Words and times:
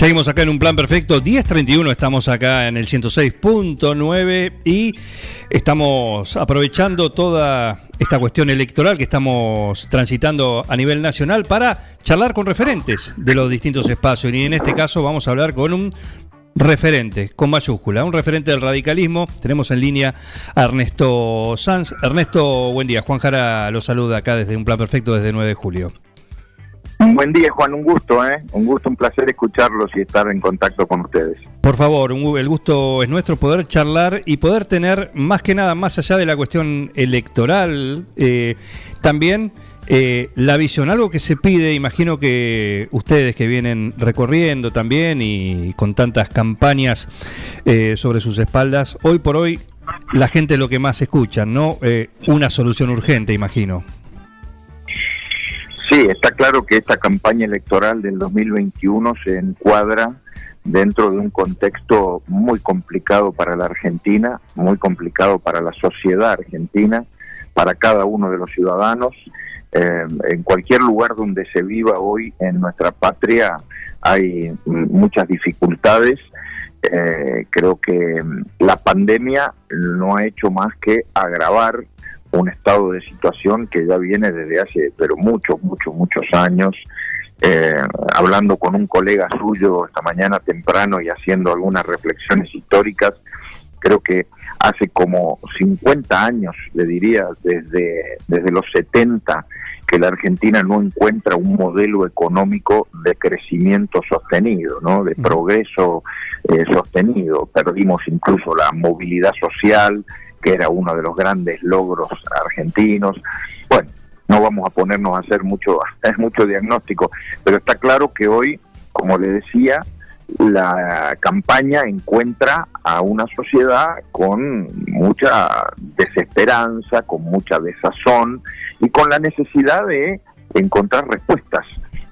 Seguimos 0.00 0.28
acá 0.28 0.40
en 0.40 0.48
un 0.48 0.58
plan 0.58 0.76
perfecto. 0.76 1.20
10.31 1.20 1.90
estamos 1.90 2.26
acá 2.28 2.68
en 2.68 2.78
el 2.78 2.86
106.9 2.86 4.54
y 4.64 4.94
estamos 5.50 6.38
aprovechando 6.38 7.12
toda 7.12 7.82
esta 7.98 8.18
cuestión 8.18 8.48
electoral 8.48 8.96
que 8.96 9.02
estamos 9.02 9.88
transitando 9.90 10.64
a 10.66 10.74
nivel 10.78 11.02
nacional 11.02 11.44
para 11.44 11.78
charlar 12.02 12.32
con 12.32 12.46
referentes 12.46 13.12
de 13.18 13.34
los 13.34 13.50
distintos 13.50 13.90
espacios. 13.90 14.32
Y 14.32 14.46
en 14.46 14.54
este 14.54 14.72
caso 14.72 15.02
vamos 15.02 15.28
a 15.28 15.32
hablar 15.32 15.52
con 15.52 15.74
un 15.74 15.90
referente, 16.54 17.28
con 17.36 17.50
mayúscula, 17.50 18.02
un 18.02 18.14
referente 18.14 18.52
del 18.52 18.62
radicalismo. 18.62 19.28
Tenemos 19.42 19.70
en 19.70 19.80
línea 19.80 20.14
a 20.54 20.64
Ernesto 20.64 21.58
Sanz. 21.58 21.92
Ernesto, 22.02 22.72
buen 22.72 22.86
día. 22.86 23.02
Juan 23.02 23.18
Jara 23.18 23.70
lo 23.70 23.82
saluda 23.82 24.16
acá 24.16 24.34
desde 24.34 24.56
un 24.56 24.64
plan 24.64 24.78
perfecto 24.78 25.12
desde 25.12 25.30
9 25.30 25.46
de 25.46 25.54
julio. 25.54 25.92
Buen 27.00 27.32
día, 27.32 27.48
Juan, 27.50 27.72
un 27.72 27.82
gusto, 27.82 28.22
¿eh? 28.28 28.42
Un 28.52 28.66
gusto, 28.66 28.90
un 28.90 28.96
placer 28.96 29.26
escucharlos 29.26 29.90
y 29.96 30.02
estar 30.02 30.28
en 30.28 30.38
contacto 30.38 30.86
con 30.86 31.00
ustedes. 31.00 31.38
Por 31.62 31.74
favor, 31.74 32.12
el 32.12 32.48
gusto 32.48 33.02
es 33.02 33.08
nuestro 33.08 33.36
poder 33.36 33.66
charlar 33.66 34.20
y 34.26 34.36
poder 34.36 34.66
tener, 34.66 35.10
más 35.14 35.40
que 35.40 35.54
nada, 35.54 35.74
más 35.74 35.98
allá 35.98 36.18
de 36.18 36.26
la 36.26 36.36
cuestión 36.36 36.92
electoral, 36.94 38.04
eh, 38.16 38.56
también 39.00 39.50
eh, 39.86 40.30
la 40.34 40.58
visión, 40.58 40.90
algo 40.90 41.08
que 41.08 41.20
se 41.20 41.36
pide, 41.36 41.72
imagino 41.72 42.18
que 42.18 42.88
ustedes 42.90 43.34
que 43.34 43.46
vienen 43.46 43.94
recorriendo 43.96 44.70
también 44.70 45.22
y 45.22 45.72
con 45.76 45.94
tantas 45.94 46.28
campañas 46.28 47.08
eh, 47.64 47.94
sobre 47.96 48.20
sus 48.20 48.38
espaldas, 48.38 48.98
hoy 49.02 49.20
por 49.20 49.38
hoy 49.38 49.58
la 50.12 50.28
gente 50.28 50.58
lo 50.58 50.68
que 50.68 50.78
más 50.78 51.00
escucha, 51.00 51.46
¿no? 51.46 51.78
una 52.26 52.50
solución 52.50 52.90
urgente, 52.90 53.32
imagino. 53.32 53.84
Sí, 55.90 56.06
está 56.08 56.30
claro 56.30 56.64
que 56.64 56.76
esta 56.76 56.96
campaña 56.98 57.46
electoral 57.46 58.00
del 58.00 58.16
2021 58.16 59.12
se 59.24 59.38
encuadra 59.38 60.14
dentro 60.62 61.10
de 61.10 61.18
un 61.18 61.30
contexto 61.30 62.22
muy 62.28 62.60
complicado 62.60 63.32
para 63.32 63.56
la 63.56 63.64
Argentina, 63.64 64.40
muy 64.54 64.78
complicado 64.78 65.40
para 65.40 65.60
la 65.60 65.72
sociedad 65.72 66.32
argentina, 66.32 67.04
para 67.54 67.74
cada 67.74 68.04
uno 68.04 68.30
de 68.30 68.38
los 68.38 68.52
ciudadanos. 68.52 69.16
Eh, 69.72 70.06
en 70.28 70.42
cualquier 70.44 70.80
lugar 70.80 71.16
donde 71.16 71.44
se 71.52 71.62
viva 71.62 71.98
hoy 71.98 72.34
en 72.38 72.60
nuestra 72.60 72.92
patria 72.92 73.58
hay 74.00 74.56
muchas 74.64 75.26
dificultades. 75.26 76.20
Eh, 76.82 77.46
creo 77.50 77.80
que 77.80 78.22
la 78.60 78.76
pandemia 78.76 79.52
no 79.70 80.16
ha 80.16 80.24
hecho 80.24 80.52
más 80.52 80.74
que 80.80 81.04
agravar 81.14 81.84
un 82.32 82.48
estado 82.48 82.92
de 82.92 83.00
situación 83.00 83.66
que 83.66 83.86
ya 83.86 83.96
viene 83.98 84.30
desde 84.30 84.60
hace, 84.60 84.92
pero 84.96 85.16
muchos, 85.16 85.62
muchos, 85.62 85.94
muchos 85.94 86.24
años. 86.32 86.76
Eh, 87.42 87.74
hablando 88.14 88.58
con 88.58 88.74
un 88.74 88.86
colega 88.86 89.26
suyo 89.38 89.86
esta 89.86 90.02
mañana 90.02 90.38
temprano 90.40 91.00
y 91.00 91.08
haciendo 91.08 91.52
algunas 91.52 91.86
reflexiones 91.86 92.54
históricas, 92.54 93.14
creo 93.78 94.00
que 94.00 94.26
hace 94.58 94.88
como 94.88 95.38
50 95.58 96.24
años, 96.24 96.54
le 96.74 96.84
diría, 96.84 97.26
desde, 97.42 98.18
desde 98.28 98.52
los 98.52 98.66
70, 98.72 99.46
que 99.90 99.98
la 99.98 100.08
Argentina 100.08 100.62
no 100.62 100.80
encuentra 100.80 101.34
un 101.34 101.54
modelo 101.56 102.06
económico 102.06 102.86
de 103.04 103.16
crecimiento 103.16 104.00
sostenido, 104.08 104.80
¿no? 104.82 105.02
de 105.02 105.16
progreso 105.16 106.04
eh, 106.44 106.64
sostenido. 106.72 107.46
Perdimos 107.46 108.02
incluso 108.06 108.54
la 108.54 108.70
movilidad 108.70 109.32
social, 109.40 110.04
que 110.42 110.52
era 110.54 110.68
uno 110.68 110.94
de 110.94 111.02
los 111.02 111.14
grandes 111.14 111.62
logros 111.62 112.08
argentinos. 112.44 113.20
Bueno, 113.68 113.90
no 114.28 114.40
vamos 114.40 114.66
a 114.66 114.70
ponernos 114.70 115.16
a 115.16 115.20
hacer 115.20 115.42
mucho, 115.42 115.78
mucho 116.18 116.46
diagnóstico, 116.46 117.10
pero 117.44 117.58
está 117.58 117.74
claro 117.74 118.12
que 118.12 118.28
hoy, 118.28 118.60
como 118.92 119.18
le 119.18 119.28
decía, 119.28 119.82
la 120.38 121.16
campaña 121.18 121.82
encuentra 121.82 122.68
a 122.84 123.00
una 123.00 123.24
sociedad 123.34 123.96
con 124.12 124.68
mucha 124.92 125.66
desesperanza, 125.76 127.02
con 127.02 127.22
mucha 127.22 127.58
desazón 127.58 128.40
y 128.78 128.88
con 128.90 129.10
la 129.10 129.18
necesidad 129.18 129.86
de 129.86 130.20
encontrar 130.54 131.08
respuestas. 131.08 131.66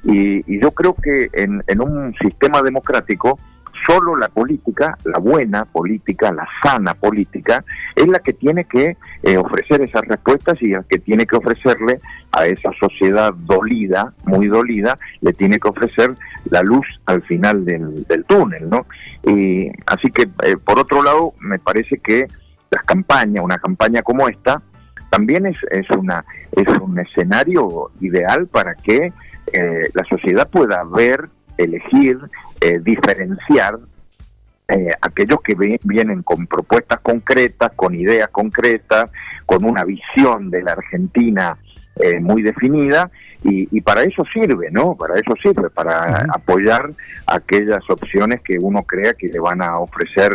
Y, 0.04 0.58
yo 0.60 0.70
creo 0.72 0.94
que 0.94 1.28
en, 1.32 1.62
en 1.66 1.80
un 1.80 2.14
sistema 2.20 2.62
democrático 2.62 3.38
solo 3.86 4.16
la 4.16 4.28
política, 4.28 4.96
la 5.04 5.18
buena 5.18 5.64
política, 5.64 6.32
la 6.32 6.46
sana 6.62 6.94
política, 6.94 7.64
es 7.94 8.06
la 8.06 8.18
que 8.18 8.32
tiene 8.32 8.64
que 8.64 8.96
eh, 9.22 9.36
ofrecer 9.36 9.82
esas 9.82 10.02
respuestas 10.02 10.60
y 10.60 10.68
la 10.68 10.82
que 10.82 10.98
tiene 10.98 11.26
que 11.26 11.36
ofrecerle 11.36 12.00
a 12.32 12.46
esa 12.46 12.70
sociedad 12.78 13.32
dolida, 13.34 14.12
muy 14.24 14.48
dolida, 14.48 14.98
le 15.20 15.32
tiene 15.32 15.58
que 15.58 15.68
ofrecer 15.68 16.14
la 16.50 16.62
luz 16.62 16.86
al 17.06 17.22
final 17.22 17.64
del, 17.64 18.04
túnel, 18.26 18.68
¿no? 18.68 18.86
Y 19.24 19.70
así 19.86 20.10
que, 20.10 20.28
eh, 20.44 20.56
por 20.62 20.78
otro 20.78 21.02
lado, 21.02 21.34
me 21.40 21.58
parece 21.58 21.98
que 21.98 22.26
las 22.70 22.84
campañas, 22.84 23.44
una 23.44 23.58
campaña 23.58 24.02
como 24.02 24.28
esta, 24.28 24.62
también 25.10 25.46
es, 25.46 25.56
es, 25.70 25.88
una, 25.90 26.24
es 26.52 26.68
un 26.68 26.98
escenario 26.98 27.90
ideal 28.00 28.46
para 28.46 28.74
que 28.74 29.12
eh, 29.52 29.88
la 29.94 30.04
sociedad 30.04 30.48
pueda 30.48 30.84
ver, 30.84 31.28
elegir 31.58 32.18
eh, 32.60 32.78
diferenciar 32.80 33.78
eh, 34.68 34.88
aquellos 35.00 35.40
que 35.42 35.54
vienen 35.82 36.22
con 36.22 36.46
propuestas 36.46 37.00
concretas, 37.00 37.72
con 37.74 37.94
ideas 37.94 38.28
concretas, 38.28 39.10
con 39.46 39.64
una 39.64 39.84
visión 39.84 40.50
de 40.50 40.62
la 40.62 40.72
Argentina 40.72 41.56
eh, 41.96 42.20
muy 42.20 42.42
definida 42.42 43.10
y, 43.44 43.80
para 43.82 44.02
eso 44.02 44.24
sirve, 44.32 44.68
¿no? 44.72 44.96
Para 44.96 45.14
eso 45.14 45.32
sirve, 45.40 45.70
para 45.70 46.26
apoyar 46.34 46.90
aquellas 47.26 47.88
opciones 47.88 48.40
que 48.40 48.58
uno 48.58 48.82
crea 48.82 49.14
que 49.14 49.28
le 49.28 49.38
van 49.38 49.62
a 49.62 49.78
ofrecer 49.78 50.32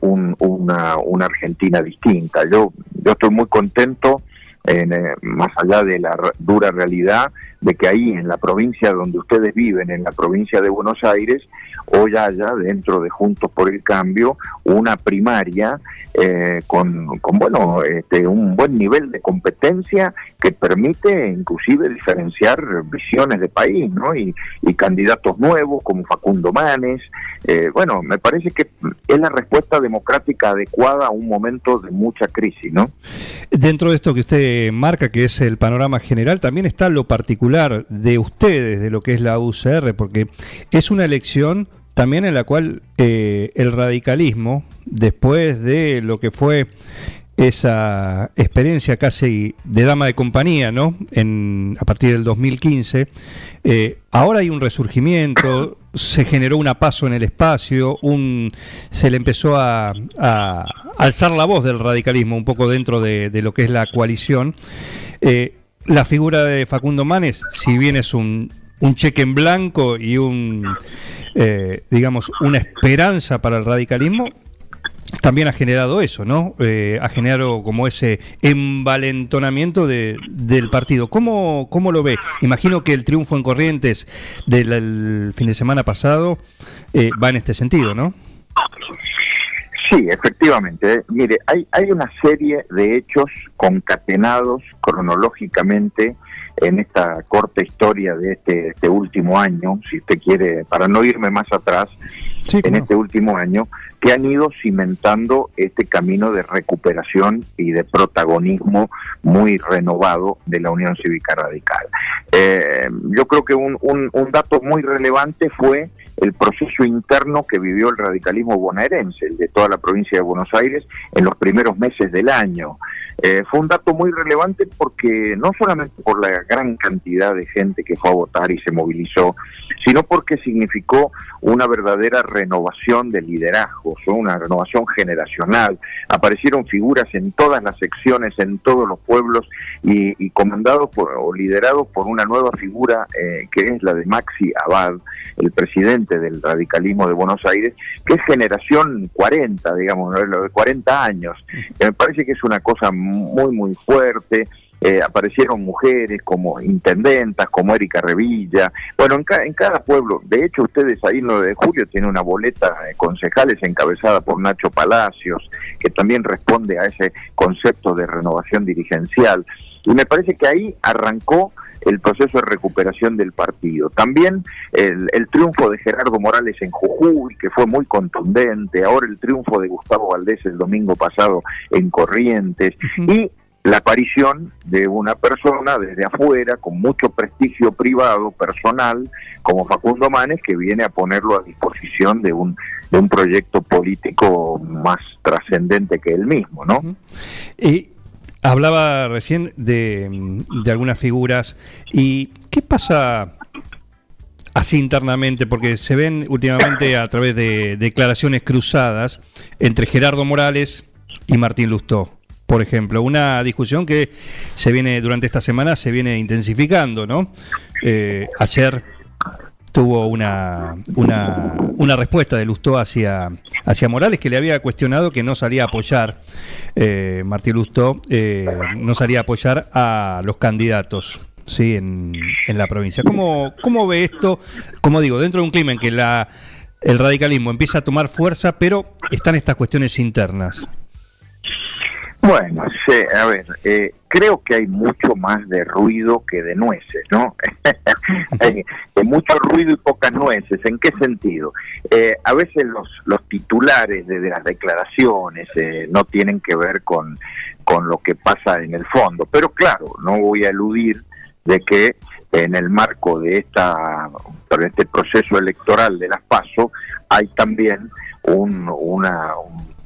una, 0.00 0.98
una 0.98 1.24
Argentina 1.24 1.82
distinta. 1.82 2.42
Yo, 2.44 2.74
yo 3.02 3.12
estoy 3.12 3.30
muy 3.30 3.46
contento 3.46 4.20
en, 4.64 4.92
eh, 4.92 5.14
más 5.22 5.50
allá 5.56 5.84
de 5.84 5.98
la 5.98 6.16
dura 6.38 6.70
realidad 6.70 7.32
de 7.60 7.74
que 7.74 7.88
ahí 7.88 8.10
en 8.10 8.28
la 8.28 8.36
provincia 8.36 8.92
donde 8.92 9.18
ustedes 9.18 9.54
viven, 9.54 9.90
en 9.90 10.04
la 10.04 10.12
provincia 10.12 10.60
de 10.60 10.68
Buenos 10.68 11.02
Aires, 11.02 11.42
hoy 11.86 12.16
haya 12.16 12.54
dentro 12.54 13.00
de 13.00 13.08
Juntos 13.08 13.50
por 13.50 13.72
el 13.72 13.82
Cambio 13.82 14.36
una 14.64 14.96
primaria 14.96 15.80
eh, 16.20 16.62
con, 16.66 17.18
con, 17.18 17.38
bueno, 17.38 17.82
este, 17.82 18.26
un 18.26 18.56
buen 18.56 18.76
nivel 18.76 19.10
de 19.10 19.20
competencia 19.20 20.14
que 20.40 20.52
permite 20.52 21.28
inclusive 21.28 21.88
diferenciar 21.88 22.60
visiones 22.84 23.40
de 23.40 23.48
país, 23.48 23.90
¿no? 23.92 24.14
Y, 24.14 24.34
candidatos 24.76 25.38
nuevos 25.40 25.82
como 25.82 26.04
Facundo 26.04 26.52
Manes. 26.52 27.00
Eh, 27.44 27.68
bueno, 27.74 28.00
me 28.00 28.18
parece 28.18 28.52
que 28.52 28.70
es 29.08 29.18
la 29.18 29.28
respuesta 29.28 29.80
democrática 29.80 30.50
adecuada 30.50 31.06
a 31.06 31.10
un 31.10 31.26
momento 31.26 31.80
de 31.80 31.90
mucha 31.90 32.28
crisis, 32.28 32.72
¿no? 32.72 32.88
Dentro 33.50 33.90
de 33.90 33.96
esto 33.96 34.14
que 34.14 34.20
usted 34.20 34.36
marca, 34.72 35.10
que 35.10 35.24
es 35.24 35.40
el 35.40 35.56
panorama 35.56 36.00
general, 36.00 36.40
también 36.40 36.66
está 36.66 36.88
lo 36.88 37.04
particular 37.04 37.86
de 37.88 38.18
ustedes, 38.18 38.80
de 38.80 38.90
lo 38.90 39.00
que 39.00 39.14
es 39.14 39.20
la 39.20 39.38
UCR, 39.38 39.94
porque 39.94 40.28
es 40.70 40.90
una 40.90 41.04
elección 41.04 41.68
también 41.94 42.24
en 42.24 42.34
la 42.34 42.44
cual 42.44 42.82
eh, 42.96 43.50
el 43.56 43.72
radicalismo, 43.72 44.64
después 44.84 45.62
de 45.62 46.00
lo 46.02 46.20
que 46.20 46.30
fue 46.30 46.68
esa 47.38 48.32
experiencia 48.36 48.96
casi 48.96 49.54
de 49.62 49.84
dama 49.84 50.06
de 50.06 50.14
compañía, 50.14 50.72
¿no? 50.72 50.96
En, 51.12 51.76
a 51.80 51.84
partir 51.84 52.12
del 52.12 52.24
2015, 52.24 53.06
eh, 53.62 53.98
ahora 54.10 54.40
hay 54.40 54.50
un 54.50 54.60
resurgimiento, 54.60 55.78
se 55.94 56.24
generó 56.24 56.56
un 56.56 56.66
paso 56.78 57.06
en 57.06 57.12
el 57.12 57.22
espacio, 57.22 57.96
un, 58.02 58.50
se 58.90 59.08
le 59.08 59.16
empezó 59.16 59.56
a, 59.56 59.94
alzar 60.98 61.30
la 61.30 61.44
voz 61.44 61.62
del 61.62 61.78
radicalismo 61.78 62.36
un 62.36 62.44
poco 62.44 62.68
dentro 62.68 63.00
de, 63.00 63.30
lo 63.40 63.54
que 63.54 63.62
es 63.62 63.70
la 63.70 63.86
coalición. 63.86 64.56
Eh, 65.20 65.54
la 65.86 66.04
figura 66.04 66.44
de 66.44 66.66
Facundo 66.66 67.04
Manes, 67.04 67.42
si 67.52 67.78
bien 67.78 67.94
es 67.94 68.14
un, 68.14 68.52
un 68.80 68.94
cheque 68.96 69.22
en 69.22 69.34
blanco 69.34 69.96
y 69.96 70.18
un 70.18 70.66
eh, 71.40 71.84
digamos, 71.90 72.32
una 72.40 72.58
esperanza 72.58 73.40
para 73.40 73.58
el 73.58 73.64
radicalismo, 73.64 74.28
también 75.20 75.48
ha 75.48 75.52
generado 75.52 76.00
eso, 76.00 76.24
¿no? 76.24 76.54
Eh, 76.58 76.98
ha 77.02 77.08
generado 77.08 77.62
como 77.62 77.86
ese 77.86 78.20
envalentonamiento 78.42 79.86
de, 79.86 80.16
del 80.28 80.70
partido. 80.70 81.08
¿Cómo, 81.08 81.68
¿Cómo 81.70 81.92
lo 81.92 82.02
ve? 82.02 82.16
Imagino 82.40 82.84
que 82.84 82.92
el 82.92 83.04
triunfo 83.04 83.36
en 83.36 83.42
Corrientes 83.42 84.06
del 84.46 85.32
fin 85.34 85.46
de 85.46 85.54
semana 85.54 85.82
pasado 85.82 86.38
eh, 86.92 87.10
va 87.22 87.30
en 87.30 87.36
este 87.36 87.54
sentido, 87.54 87.94
¿no? 87.94 88.14
Sí, 89.90 90.06
efectivamente. 90.10 91.02
Mire, 91.08 91.38
hay, 91.46 91.66
hay 91.72 91.90
una 91.90 92.10
serie 92.22 92.64
de 92.70 92.96
hechos 92.96 93.30
concatenados 93.56 94.62
cronológicamente 94.80 96.16
en 96.60 96.78
esta 96.78 97.22
corta 97.28 97.62
historia 97.62 98.16
de 98.16 98.32
este, 98.32 98.68
este 98.68 98.88
último 98.88 99.38
año, 99.38 99.80
si 99.88 99.98
usted 99.98 100.18
quiere, 100.18 100.64
para 100.64 100.88
no 100.88 101.04
irme 101.04 101.30
más 101.30 101.46
atrás, 101.52 101.88
en 102.52 102.76
este 102.76 102.94
último 102.94 103.36
año, 103.36 103.68
que 104.00 104.12
han 104.12 104.24
ido 104.24 104.50
cimentando 104.62 105.50
este 105.56 105.86
camino 105.86 106.32
de 106.32 106.42
recuperación 106.42 107.44
y 107.56 107.72
de 107.72 107.84
protagonismo 107.84 108.90
muy 109.22 109.58
renovado 109.58 110.38
de 110.46 110.60
la 110.60 110.70
Unión 110.70 110.96
Cívica 110.96 111.34
Radical. 111.34 111.86
Eh, 112.32 112.88
yo 113.10 113.26
creo 113.26 113.44
que 113.44 113.54
un, 113.54 113.76
un, 113.82 114.08
un 114.12 114.30
dato 114.30 114.60
muy 114.62 114.82
relevante 114.82 115.50
fue 115.50 115.90
el 116.20 116.32
proceso 116.32 116.84
interno 116.84 117.46
que 117.46 117.58
vivió 117.58 117.90
el 117.90 117.96
radicalismo 117.96 118.58
bonaerense, 118.58 119.26
el 119.26 119.36
de 119.36 119.48
toda 119.48 119.68
la 119.68 119.78
provincia 119.78 120.18
de 120.18 120.22
Buenos 120.22 120.48
Aires, 120.52 120.84
en 121.14 121.24
los 121.24 121.34
primeros 121.36 121.78
meses 121.78 122.10
del 122.12 122.28
año. 122.28 122.78
Eh, 123.20 123.42
fue 123.50 123.58
un 123.58 123.66
dato 123.66 123.94
muy 123.94 124.12
relevante 124.12 124.68
porque 124.78 125.34
no 125.36 125.50
solamente 125.58 126.00
por 126.02 126.20
la 126.20 126.44
gran 126.48 126.76
cantidad 126.76 127.34
de 127.34 127.46
gente 127.46 127.82
que 127.82 127.96
fue 127.96 128.10
a 128.10 128.14
votar 128.14 128.48
y 128.48 128.60
se 128.60 128.70
movilizó, 128.70 129.34
sino 129.84 130.04
porque 130.04 130.36
significó 130.36 131.10
una 131.40 131.66
verdadera 131.66 132.22
renovación 132.22 133.10
de 133.10 133.22
liderazgos, 133.22 133.96
una 134.06 134.38
renovación 134.38 134.86
generacional. 134.86 135.80
Aparecieron 136.08 136.64
figuras 136.64 137.06
en 137.12 137.32
todas 137.32 137.60
las 137.62 137.76
secciones, 137.78 138.34
en 138.38 138.58
todos 138.58 138.88
los 138.88 139.00
pueblos 139.00 139.48
y, 139.82 140.30
comandados 140.30 140.90
por, 140.90 141.12
o 141.18 141.32
liderados 141.32 141.88
por 141.88 142.06
una 142.06 142.24
nueva 142.24 142.52
figura 142.52 143.06
eh, 143.20 143.48
que 143.50 143.62
es 143.62 143.82
la 143.82 143.94
de 143.94 144.04
Maxi 144.06 144.52
Abad, 144.64 144.94
el 145.38 145.50
presidente 145.50 146.07
del 146.16 146.40
radicalismo 146.40 147.08
de 147.08 147.12
Buenos 147.12 147.44
Aires, 147.44 147.74
que 148.06 148.14
es 148.14 148.22
generación 148.24 149.10
40, 149.12 149.74
digamos, 149.74 150.14
de 150.14 150.48
40 150.50 151.04
años. 151.04 151.44
me 151.80 151.92
parece 151.92 152.24
que 152.24 152.32
es 152.32 152.44
una 152.44 152.60
cosa 152.60 152.92
muy, 152.92 153.52
muy 153.54 153.74
fuerte. 153.74 154.48
Eh, 154.80 155.02
aparecieron 155.02 155.64
mujeres 155.64 156.22
como 156.22 156.60
intendentas, 156.60 157.48
como 157.48 157.74
Erika 157.74 158.00
Revilla. 158.00 158.72
Bueno, 158.96 159.16
en, 159.16 159.24
en, 159.44 159.52
cada 159.52 159.80
pueblo, 159.80 160.20
de 160.24 160.44
hecho, 160.44 160.62
ustedes 160.62 161.00
ahí 161.02 161.20
9 161.20 161.48
de 161.48 161.54
julio 161.54 161.84
tiene 161.86 162.06
una 162.06 162.20
boleta 162.20 162.76
de 162.86 162.94
concejales 162.94 163.58
encabezada 163.62 164.20
por 164.20 164.40
Nacho 164.40 164.70
Palacios, 164.70 165.50
que 165.80 165.90
también 165.90 166.22
responde 166.22 166.78
a 166.78 166.84
ese 166.84 167.12
concepto 167.34 167.92
de 167.92 168.06
renovación 168.06 168.64
dirigencial. 168.64 169.44
Y 169.82 169.90
me 169.94 170.06
parece 170.06 170.36
que 170.36 170.46
ahí 170.46 170.76
arrancó 170.80 171.52
el 171.86 172.00
proceso 172.00 172.38
de 172.38 172.46
recuperación 172.46 173.16
del 173.16 173.32
partido. 173.32 173.90
También 173.90 174.44
el, 174.72 175.08
triunfo 175.30 175.70
de 175.70 175.78
Gerardo 175.78 176.18
Morales 176.18 176.56
en 176.60 176.70
Jujuy, 176.70 177.36
que 177.36 177.50
fue 177.50 177.66
muy 177.66 177.84
contundente, 177.86 178.84
ahora 178.84 179.06
el 179.06 179.18
triunfo 179.18 179.60
de 179.60 179.68
Gustavo 179.68 180.08
Valdés 180.10 180.44
el 180.46 180.58
domingo 180.58 180.96
pasado 180.96 181.42
en 181.70 181.90
Corrientes, 181.90 182.74
y 182.96 183.30
la 183.64 183.78
aparición 183.78 184.52
de 184.64 184.88
una 184.88 185.14
persona 185.14 185.78
desde 185.78 186.04
afuera 186.04 186.56
con 186.56 186.80
mucho 186.80 187.10
prestigio 187.10 187.72
privado, 187.72 188.30
personal, 188.30 189.10
como 189.42 189.66
Facundo 189.66 190.08
Manes, 190.08 190.40
que 190.42 190.56
viene 190.56 190.84
a 190.84 190.88
ponerlo 190.88 191.38
a 191.38 191.42
disposición 191.42 192.22
de 192.22 192.32
un, 192.32 192.56
de 192.90 192.98
un 192.98 193.08
proyecto 193.08 193.60
político 193.60 194.58
más 194.58 194.98
trascendente 195.22 195.98
que 195.98 196.14
él 196.14 196.26
mismo, 196.26 196.64
¿no? 196.64 196.80
Y 197.58 197.90
hablaba 198.42 199.08
recién 199.08 199.52
de, 199.56 200.42
de 200.64 200.70
algunas 200.70 200.98
figuras. 200.98 201.56
¿Y 201.92 202.26
qué 202.50 202.62
pasa 202.62 203.34
así 204.54 204.78
internamente, 204.78 205.46
porque 205.46 205.76
se 205.76 205.94
ven 205.94 206.26
últimamente 206.28 206.96
a 206.96 207.06
través 207.06 207.36
de 207.36 207.76
declaraciones 207.76 208.42
cruzadas 208.42 209.20
entre 209.60 209.86
Gerardo 209.86 210.24
Morales 210.24 210.84
y 211.28 211.38
Martín 211.38 211.70
Lustó 211.70 212.18
por 212.48 212.62
ejemplo, 212.62 213.02
una 213.02 213.44
discusión 213.44 213.84
que 213.84 214.08
se 214.54 214.72
viene 214.72 215.02
durante 215.02 215.26
esta 215.26 215.42
semana 215.42 215.76
se 215.76 215.90
viene 215.90 216.18
intensificando, 216.18 217.06
¿no? 217.06 217.30
Eh, 217.82 218.26
ayer 218.38 218.82
tuvo 219.72 220.06
una, 220.06 220.76
una, 220.96 221.54
una, 221.76 221.96
respuesta 221.96 222.36
de 222.36 222.44
Lustó 222.44 222.78
hacia, 222.78 223.30
hacia 223.64 223.88
Morales 223.88 224.18
que 224.18 224.30
le 224.30 224.36
había 224.36 224.60
cuestionado 224.60 225.10
que 225.10 225.22
no 225.22 225.34
salía 225.34 225.64
a 225.64 225.66
apoyar, 225.66 226.20
eh, 226.74 227.22
Martín 227.24 227.54
Lustó, 227.54 228.00
eh, 228.10 228.48
no 228.76 228.94
salía 228.94 229.18
a 229.18 229.22
apoyar 229.22 229.68
a 229.72 230.22
los 230.24 230.36
candidatos. 230.36 231.20
Sí, 231.46 231.76
en, 231.76 232.12
en 232.46 232.58
la 232.58 232.66
provincia. 232.66 233.02
¿Cómo, 233.02 233.54
¿Cómo 233.62 233.86
ve 233.86 234.04
esto? 234.04 234.38
Como 234.82 235.00
digo, 235.00 235.18
dentro 235.18 235.40
de 235.40 235.46
un 235.46 235.50
clima 235.50 235.72
en 235.72 235.78
que 235.78 235.90
la, 235.90 236.28
el 236.82 236.98
radicalismo 236.98 237.50
empieza 237.50 237.78
a 237.78 237.80
tomar 237.80 238.08
fuerza, 238.08 238.58
pero 238.58 238.94
están 239.10 239.34
estas 239.34 239.56
cuestiones 239.56 239.98
internas. 239.98 240.66
Bueno, 242.20 242.64
sí, 242.86 242.96
a 243.14 243.24
ver, 243.26 243.46
eh, 243.64 243.94
creo 244.08 244.42
que 244.42 244.56
hay 244.56 244.66
mucho 244.66 245.14
más 245.14 245.48
de 245.48 245.64
ruido 245.64 246.24
que 246.26 246.42
de 246.42 246.54
nueces, 246.54 247.04
¿no? 247.10 247.36
hay, 248.40 248.64
mucho 249.04 249.38
ruido 249.38 249.72
y 249.72 249.76
pocas 249.76 250.12
nueces. 250.12 250.60
¿En 250.64 250.78
qué 250.78 250.90
sentido? 250.98 251.52
Eh, 251.90 252.14
a 252.24 252.34
veces 252.34 252.64
los, 252.64 252.88
los 253.04 253.22
titulares 253.28 254.06
de, 254.06 254.20
las 254.20 254.42
declaraciones 254.42 255.48
eh, 255.54 255.86
no 255.90 256.04
tienen 256.04 256.40
que 256.40 256.56
ver 256.56 256.82
con, 256.82 257.18
con 257.64 257.88
lo 257.88 257.98
que 257.98 258.14
pasa 258.14 258.62
en 258.62 258.74
el 258.74 258.84
fondo. 258.86 259.26
Pero 259.30 259.50
claro, 259.50 259.86
no 260.02 260.18
voy 260.18 260.44
a 260.44 260.50
eludir 260.50 261.02
de 261.44 261.60
que 261.60 261.96
en 262.32 262.54
el 262.54 262.68
marco 262.68 263.20
de 263.20 263.38
esta 263.38 264.10
de 264.50 264.66
este 264.66 264.84
proceso 264.86 265.38
electoral 265.38 265.98
de 265.98 266.08
las 266.08 266.20
PASO 266.22 266.72
hay 267.08 267.26
también 267.28 267.90
un, 268.24 268.68
una, 268.68 269.36
un 269.38 269.77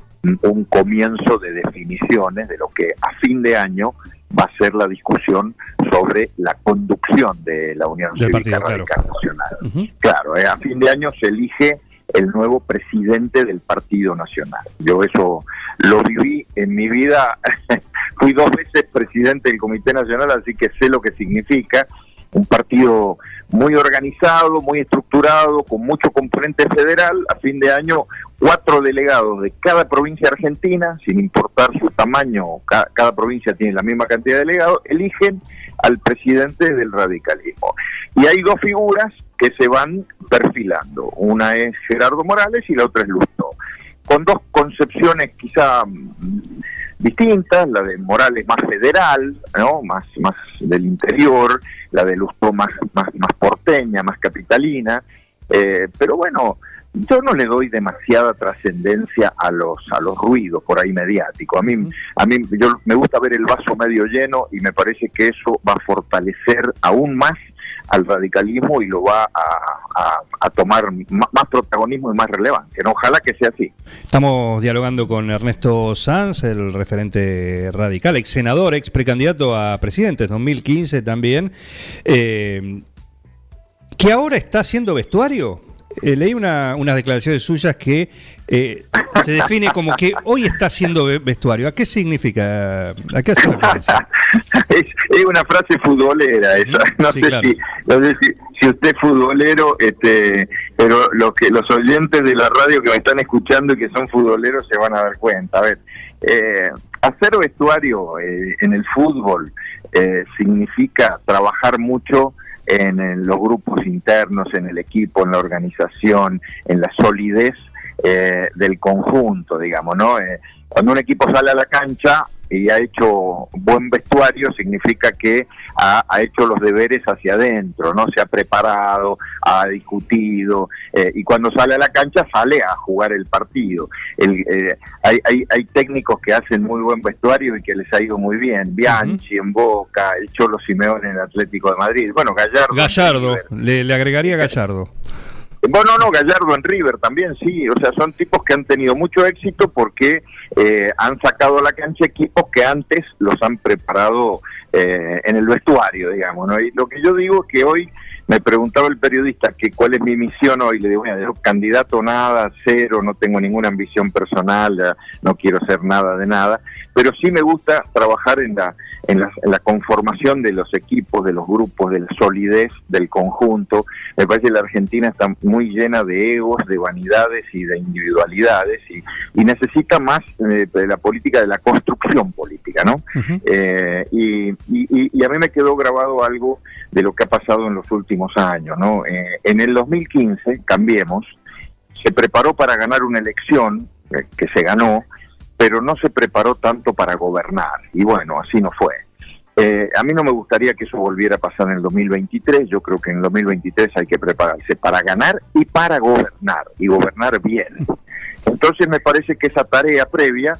comienzo 0.69 1.39
de 1.39 1.53
definiciones 1.53 2.49
de 2.49 2.57
lo 2.59 2.69
que 2.69 2.89
a 3.01 3.19
fin 3.21 3.43
de 3.43 3.57
año 3.57 3.95
va 4.39 4.45
a 4.45 4.57
ser 4.57 4.75
la 4.75 4.87
discusión 4.87 5.55
sobre 5.91 6.31
la 6.37 6.55
conducción 6.63 7.43
de 7.45 7.75
la 7.75 7.87
Unión 7.87 8.13
Cívica 8.17 8.59
Radical 8.59 9.05
Nacional. 9.07 9.93
Claro, 9.99 10.37
eh, 10.37 10.47
a 10.47 10.57
fin 10.57 10.79
de 10.79 10.91
año 10.91 11.11
se 11.21 11.29
elige 11.29 11.81
el 12.15 12.27
nuevo 12.29 12.61
presidente 12.61 13.45
del 13.45 13.61
Partido 13.61 14.15
Nacional. 14.15 14.63
Yo 14.79 15.03
eso 15.03 15.45
lo 15.79 16.03
viví 16.03 16.47
en 16.55 16.75
mi 16.75 16.89
vida, 16.89 17.39
fui 18.21 18.33
dos 18.33 18.51
veces 18.51 18.85
presidente 18.93 19.51
del 19.51 19.59
Comité 19.59 19.93
Nacional, 19.93 20.31
así 20.31 20.55
que 20.55 20.71
sé 20.79 20.89
lo 20.89 21.01
que 21.01 21.13
significa 21.13 21.87
un 22.32 22.46
partido 22.46 23.19
muy 23.50 23.75
organizado, 23.75 24.61
muy 24.62 24.81
estructurado, 24.81 25.62
con 25.62 25.82
mucho 25.82 26.11
componente 26.11 26.67
federal. 26.75 27.25
A 27.29 27.37
fin 27.37 27.61
de 27.61 27.70
año, 27.70 28.06
cuatro 28.38 28.81
delegados 28.81 29.43
de 29.43 29.52
cada 29.61 29.88
provincia 29.88 30.29
argentina, 30.29 30.99
sin 31.05 31.20
importar 31.20 31.70
su 31.79 31.90
tamaño, 31.90 32.58
cada, 32.67 33.14
provincia 33.14 33.55
tiene 33.55 33.75
la 33.75 33.82
misma 33.82 34.06
cantidad 34.06 34.37
de 34.37 34.46
delegados, 34.46 34.81
eligen 34.87 35.40
al 35.82 35.99
presidente 35.99 36.73
del 36.75 36.90
radicalismo. 36.90 37.75
Y 38.16 38.26
hay 38.26 38.40
dos 38.42 38.57
figuras 38.61 39.12
que 39.37 39.52
se 39.59 39.68
van 39.68 40.07
perfilando. 40.30 41.11
Una 41.16 41.54
es 41.57 41.75
Gerardo 41.87 42.25
Morales 42.25 42.64
y 42.68 42.75
la 42.75 42.87
otra 42.87 43.02
es 43.02 43.09
Lusto. 43.09 43.50
Con 44.07 44.25
dos 44.25 44.38
concepciones 44.50 45.33
quizá 45.38 45.85
distintas, 46.99 47.68
la 47.68 47.83
de 47.83 47.99
Morales 47.99 48.47
más 48.47 48.59
federal, 48.68 49.37
¿no? 49.59 49.83
más, 49.83 50.07
más 50.18 50.35
del 50.61 50.87
interior, 50.87 51.61
la 51.92 52.04
de 52.04 52.16
Lustó 52.16 52.52
más, 52.52 52.70
más, 52.92 53.06
más 53.14 53.32
porteña, 53.38 54.02
más 54.02 54.18
capitalina, 54.18 55.02
eh, 55.49 55.88
pero 55.99 56.16
bueno, 56.16 56.58
yo 56.94 57.22
no 57.22 57.32
le 57.32 57.46
doy 57.46 57.68
demasiada 57.68 58.34
trascendencia 58.34 59.32
a 59.37 59.50
los 59.50 59.78
a 59.92 60.00
los 60.00 60.16
ruidos 60.18 60.62
por 60.62 60.78
ahí 60.78 60.92
mediáticos. 60.92 61.61
A 61.61 61.62
mí 61.62 61.90
a 62.16 62.26
mí 62.26 62.37
yo 62.58 62.80
me 62.84 62.94
gusta 62.94 63.18
ver 63.18 63.32
el 63.32 63.44
vaso 63.44 63.75
medio 63.76 64.04
lleno 64.04 64.49
y 64.52 64.61
me 64.61 64.72
parece 64.72 65.08
que 65.08 65.28
eso 65.28 65.61
va 65.66 65.72
a 65.72 65.84
fortalecer 65.87 66.72
aún 66.82 67.16
más 67.16 67.32
al 67.92 68.06
radicalismo 68.06 68.80
y 68.80 68.87
lo 68.87 69.02
va 69.02 69.25
a, 69.25 70.50
tomar 70.50 70.90
más, 71.11 71.44
protagonismo 71.50 72.12
y 72.12 72.16
más 72.16 72.26
relevancia. 72.28 72.82
Ojalá 72.87 73.20
que 73.20 73.34
sea 73.34 73.50
así. 73.50 73.70
Estamos 74.02 74.62
dialogando 74.62 75.06
con 75.06 75.30
Ernesto 75.30 75.94
Sanz, 75.94 76.42
el 76.44 76.72
referente 76.72 77.70
radical, 77.70 78.16
ex 78.16 78.30
senador, 78.30 78.75
ex 78.75 78.90
precandidato 78.90 79.54
a 79.56 79.78
presidente, 79.78 80.26
2015 80.26 81.02
también, 81.02 81.52
eh, 82.04 82.78
que 83.99 84.12
ahora 84.12 84.37
está 84.37 84.61
haciendo 84.61 84.94
vestuario. 84.94 85.61
Eh, 86.00 86.16
leí 86.16 86.34
una, 86.34 86.75
unas 86.76 86.96
declaraciones 86.96 87.42
suyas 87.42 87.76
que 87.76 88.08
eh, 88.49 88.87
se 89.25 89.32
define 89.32 89.70
como 89.72 89.94
que 89.94 90.12
hoy 90.25 90.44
está 90.44 90.66
haciendo 90.66 91.06
vestuario. 91.22 91.68
¿A 91.68 91.72
qué 91.72 91.84
significa? 91.84 92.90
¿A 92.90 93.22
qué 93.22 93.32
hace 93.32 93.50
referencia? 93.50 94.08
es, 94.68 95.25
una 95.25 95.44
frase 95.44 95.78
futbolera 95.84 96.56
esa. 96.56 96.78
No, 96.99 97.12
sé, 97.12 97.20
si, 97.20 97.58
no 97.87 98.02
sé 98.02 98.16
si, 98.61 98.68
usted 98.68 98.90
es 98.90 99.00
futbolero, 99.00 99.76
este, 99.78 100.49
pero 100.76 101.08
los 101.12 101.34
que 101.34 101.50
los 101.50 101.68
oyentes 101.70 102.22
de 102.22 102.34
la 102.34 102.49
radio 102.49 102.82
que 102.82 102.90
me 102.90 102.96
están 102.96 103.18
escuchando 103.18 103.75
y 103.75 103.78
que 103.78 103.88
son 103.90 104.08
futboleros 104.08 104.66
se 104.68 104.78
van 104.78 104.94
a 104.94 105.02
dar 105.02 105.18
cuenta. 105.18 105.58
A 105.58 105.62
ver, 105.62 105.78
eh, 106.22 106.70
hacer 107.02 107.37
vestuario 107.38 108.18
en 108.18 108.72
el 108.72 108.84
fútbol 108.94 109.52
significa 110.38 111.20
trabajar 111.26 111.78
mucho 111.78 112.34
en, 112.66 113.26
los 113.26 113.37
grupos 113.38 113.85
internos, 113.87 114.49
en 114.54 114.69
el 114.69 114.78
equipo, 114.78 115.25
en 115.25 115.33
la 115.33 115.38
organización, 115.38 116.40
en 116.64 116.81
la 116.81 116.90
solidez 116.99 117.54
eh, 118.02 118.49
del 118.54 118.78
conjunto, 118.78 119.59
digamos, 119.59 119.97
¿no? 119.97 120.19
Eh, 120.19 120.40
cuando 120.69 120.92
un 120.92 120.99
equipo 120.99 121.31
sale 121.31 121.50
a 121.50 121.54
la 121.54 121.66
cancha 121.66 122.25
y 122.52 122.68
ha 122.68 122.78
hecho 122.78 123.49
buen 123.52 123.88
vestuario, 123.88 124.52
significa 124.52 125.11
que 125.12 125.47
ha, 125.76 126.04
hecho 126.21 126.47
los 126.47 126.61
deberes 126.61 127.02
hacia 127.04 127.35
adentro, 127.35 127.94
¿no? 127.94 128.06
Se 128.14 128.21
ha 128.21 128.26
preparado, 128.26 129.16
ha 129.40 129.66
discutido, 129.66 130.68
eh, 130.92 131.11
y 131.14 131.25
cuando 131.25 131.50
sale 131.50 131.75
a 131.75 131.78
la 131.78 131.88
cancha 131.88 132.26
sale 132.32 132.62
a 132.62 132.76
jugar 132.76 133.12
el 133.12 133.25
partido. 133.25 133.88
Eh, 134.18 134.76
hay, 135.02 135.18
hay, 135.25 135.44
hay, 135.49 135.64
técnicos 135.64 136.21
que 136.21 136.35
hacen 136.35 136.62
muy 136.62 136.82
buen 136.82 137.00
vestuario 137.00 137.56
y 137.56 137.62
que 137.62 137.75
les 137.75 137.90
ha 137.94 138.02
ido 138.02 138.18
muy 138.18 138.37
bien. 138.37 138.76
Bianchi 138.76 139.37
en 139.37 139.52
Boca, 139.52 140.12
el 140.21 140.30
Cholo 140.30 140.59
Simeone 140.59 141.09
en 141.09 141.16
el 141.16 141.23
Atlético 141.23 141.71
de 141.71 141.76
Madrid. 141.76 142.11
Bueno, 142.14 142.35
Gallardo. 142.35 142.75
Gallardo, 142.75 143.37
le, 143.50 143.82
le 143.82 143.94
agregaría 143.94 144.37
Gallardo. 144.37 144.88
Bueno, 145.69 145.97
no, 145.97 146.11
Gallardo 146.11 146.54
en 146.57 146.64
River 146.64 146.99
también, 146.99 147.37
sí. 147.37 147.69
O 147.69 147.75
sea, 147.81 147.92
son 147.92 148.12
tipos 148.12 148.42
que 148.45 148.54
han 148.54 148.64
tenido 148.64 148.97
mucho 148.97 149.25
éxito 149.25 149.71
porque 149.71 150.25
eh, 150.57 150.92
han 150.99 151.19
sacado 151.21 151.59
a 151.59 151.62
la 151.62 151.73
cancha 151.73 152.04
equipos 152.04 152.47
que 152.52 152.64
antes 152.64 153.04
los 153.19 153.40
han 153.42 153.59
preparado 153.59 154.40
eh, 154.73 155.21
en 155.25 155.37
el 155.37 155.47
vestuario, 155.47 156.11
digamos. 156.11 156.49
¿no? 156.49 156.59
Y 156.59 156.73
lo 156.73 156.88
que 156.88 157.00
yo 157.00 157.14
digo 157.14 157.45
es 157.45 157.49
que 157.49 157.64
hoy 157.64 157.88
me 158.33 158.41
preguntaba 158.41 158.89
el 158.89 158.97
periodista 158.97 159.53
que 159.53 159.71
cuál 159.73 159.93
es 159.93 160.01
mi 160.01 160.17
misión 160.17 160.62
hoy. 160.62 160.79
Le 160.79 160.89
digo, 160.89 161.03
bueno, 161.03 161.21
yo 161.21 161.35
candidato 161.35 162.03
nada, 162.03 162.51
cero, 162.65 163.03
no 163.03 163.12
tengo 163.12 163.39
ninguna 163.39 163.69
ambición 163.69 164.11
personal, 164.11 164.97
no 165.21 165.35
quiero 165.35 165.59
ser 165.67 165.85
nada 165.85 166.17
de 166.17 166.27
nada. 166.27 166.59
Pero 166.95 167.11
sí 167.21 167.31
me 167.31 167.43
gusta 167.43 167.85
trabajar 167.93 168.41
en 168.41 168.55
la 168.55 168.75
en 169.09 169.21
la, 169.21 169.59
conformación 169.59 170.43
de 170.43 170.53
los 170.53 170.73
equipos, 170.75 171.25
de 171.25 171.33
los 171.33 171.47
grupos, 171.47 171.91
de 171.91 172.01
la 172.01 172.09
solidez 172.19 172.73
del 172.89 173.09
conjunto. 173.09 173.85
Me 174.17 174.27
parece 174.27 174.47
que 174.47 174.53
la 174.53 174.61
Argentina 174.61 175.09
está 175.09 175.35
muy 175.43 175.71
llena 175.71 176.05
de 176.05 176.35
egos, 176.35 176.62
de 176.67 176.79
vanidades 176.79 177.45
y 177.53 177.65
de 177.65 177.79
individualidades 177.79 178.81
y, 178.91 179.03
necesita 179.43 179.99
más 179.99 180.21
eh, 180.49 180.67
de 180.73 180.87
la 180.87 180.97
política, 180.97 181.41
de 181.41 181.49
la 181.49 181.59
construcción 181.59 182.33
política, 182.33 182.85
¿no? 182.85 183.03
Eh, 183.45 184.07
y, 184.12 184.51
a 184.51 185.29
mí 185.29 185.39
me 185.39 185.51
quedó 185.51 185.77
grabado 185.77 186.25
algo 186.25 186.61
de 186.91 187.03
lo 187.03 187.12
que 187.12 187.25
ha 187.25 187.29
pasado 187.29 187.67
en 187.67 187.75
los 187.75 187.91
últimos 187.91 188.22
años, 188.37 188.76
¿no? 188.79 189.05
Eh, 189.07 189.41
en 189.43 189.61
el 189.61 189.75
2015, 189.75 190.64
Cambiemos, 190.64 191.26
se 192.02 192.12
preparó 192.12 192.55
para 192.55 192.76
ganar 192.76 193.02
una 193.02 193.19
elección 193.19 193.88
que 194.37 194.47
se 194.55 194.62
ganó, 194.62 195.05
pero 195.57 195.81
no 195.81 195.97
se 195.97 196.11
preparó 196.11 196.55
tanto 196.55 196.93
para 196.93 197.14
gobernar. 197.14 197.81
Y 197.93 198.05
bueno, 198.05 198.38
así 198.41 198.61
no 198.61 198.71
fue. 198.76 198.95
Eh, 199.55 199.91
a 199.95 200.02
mí 200.02 200.14
no 200.14 200.25
me 200.25 200.31
gustaría 200.31 200.73
que 200.75 200.85
eso 200.85 200.97
volviera 200.97 201.37
a 201.37 201.38
pasar 201.38 201.69
en 201.69 201.76
el 201.76 201.83
2023. 201.83 202.69
Yo 202.69 202.81
creo 202.81 202.99
que 202.99 203.11
en 203.11 203.19
el 203.19 203.23
2023 203.23 203.91
hay 203.97 204.07
que 204.07 204.19
prepararse 204.19 204.76
para 204.76 205.00
ganar 205.02 205.43
y 205.55 205.64
para 205.64 205.99
gobernar, 205.99 206.64
y 206.79 206.87
gobernar 206.87 207.41
bien. 207.41 207.87
Entonces 208.47 208.88
me 208.88 209.00
parece 209.00 209.37
que 209.37 209.49
esa 209.49 209.64
tarea 209.64 210.07
previa, 210.07 210.59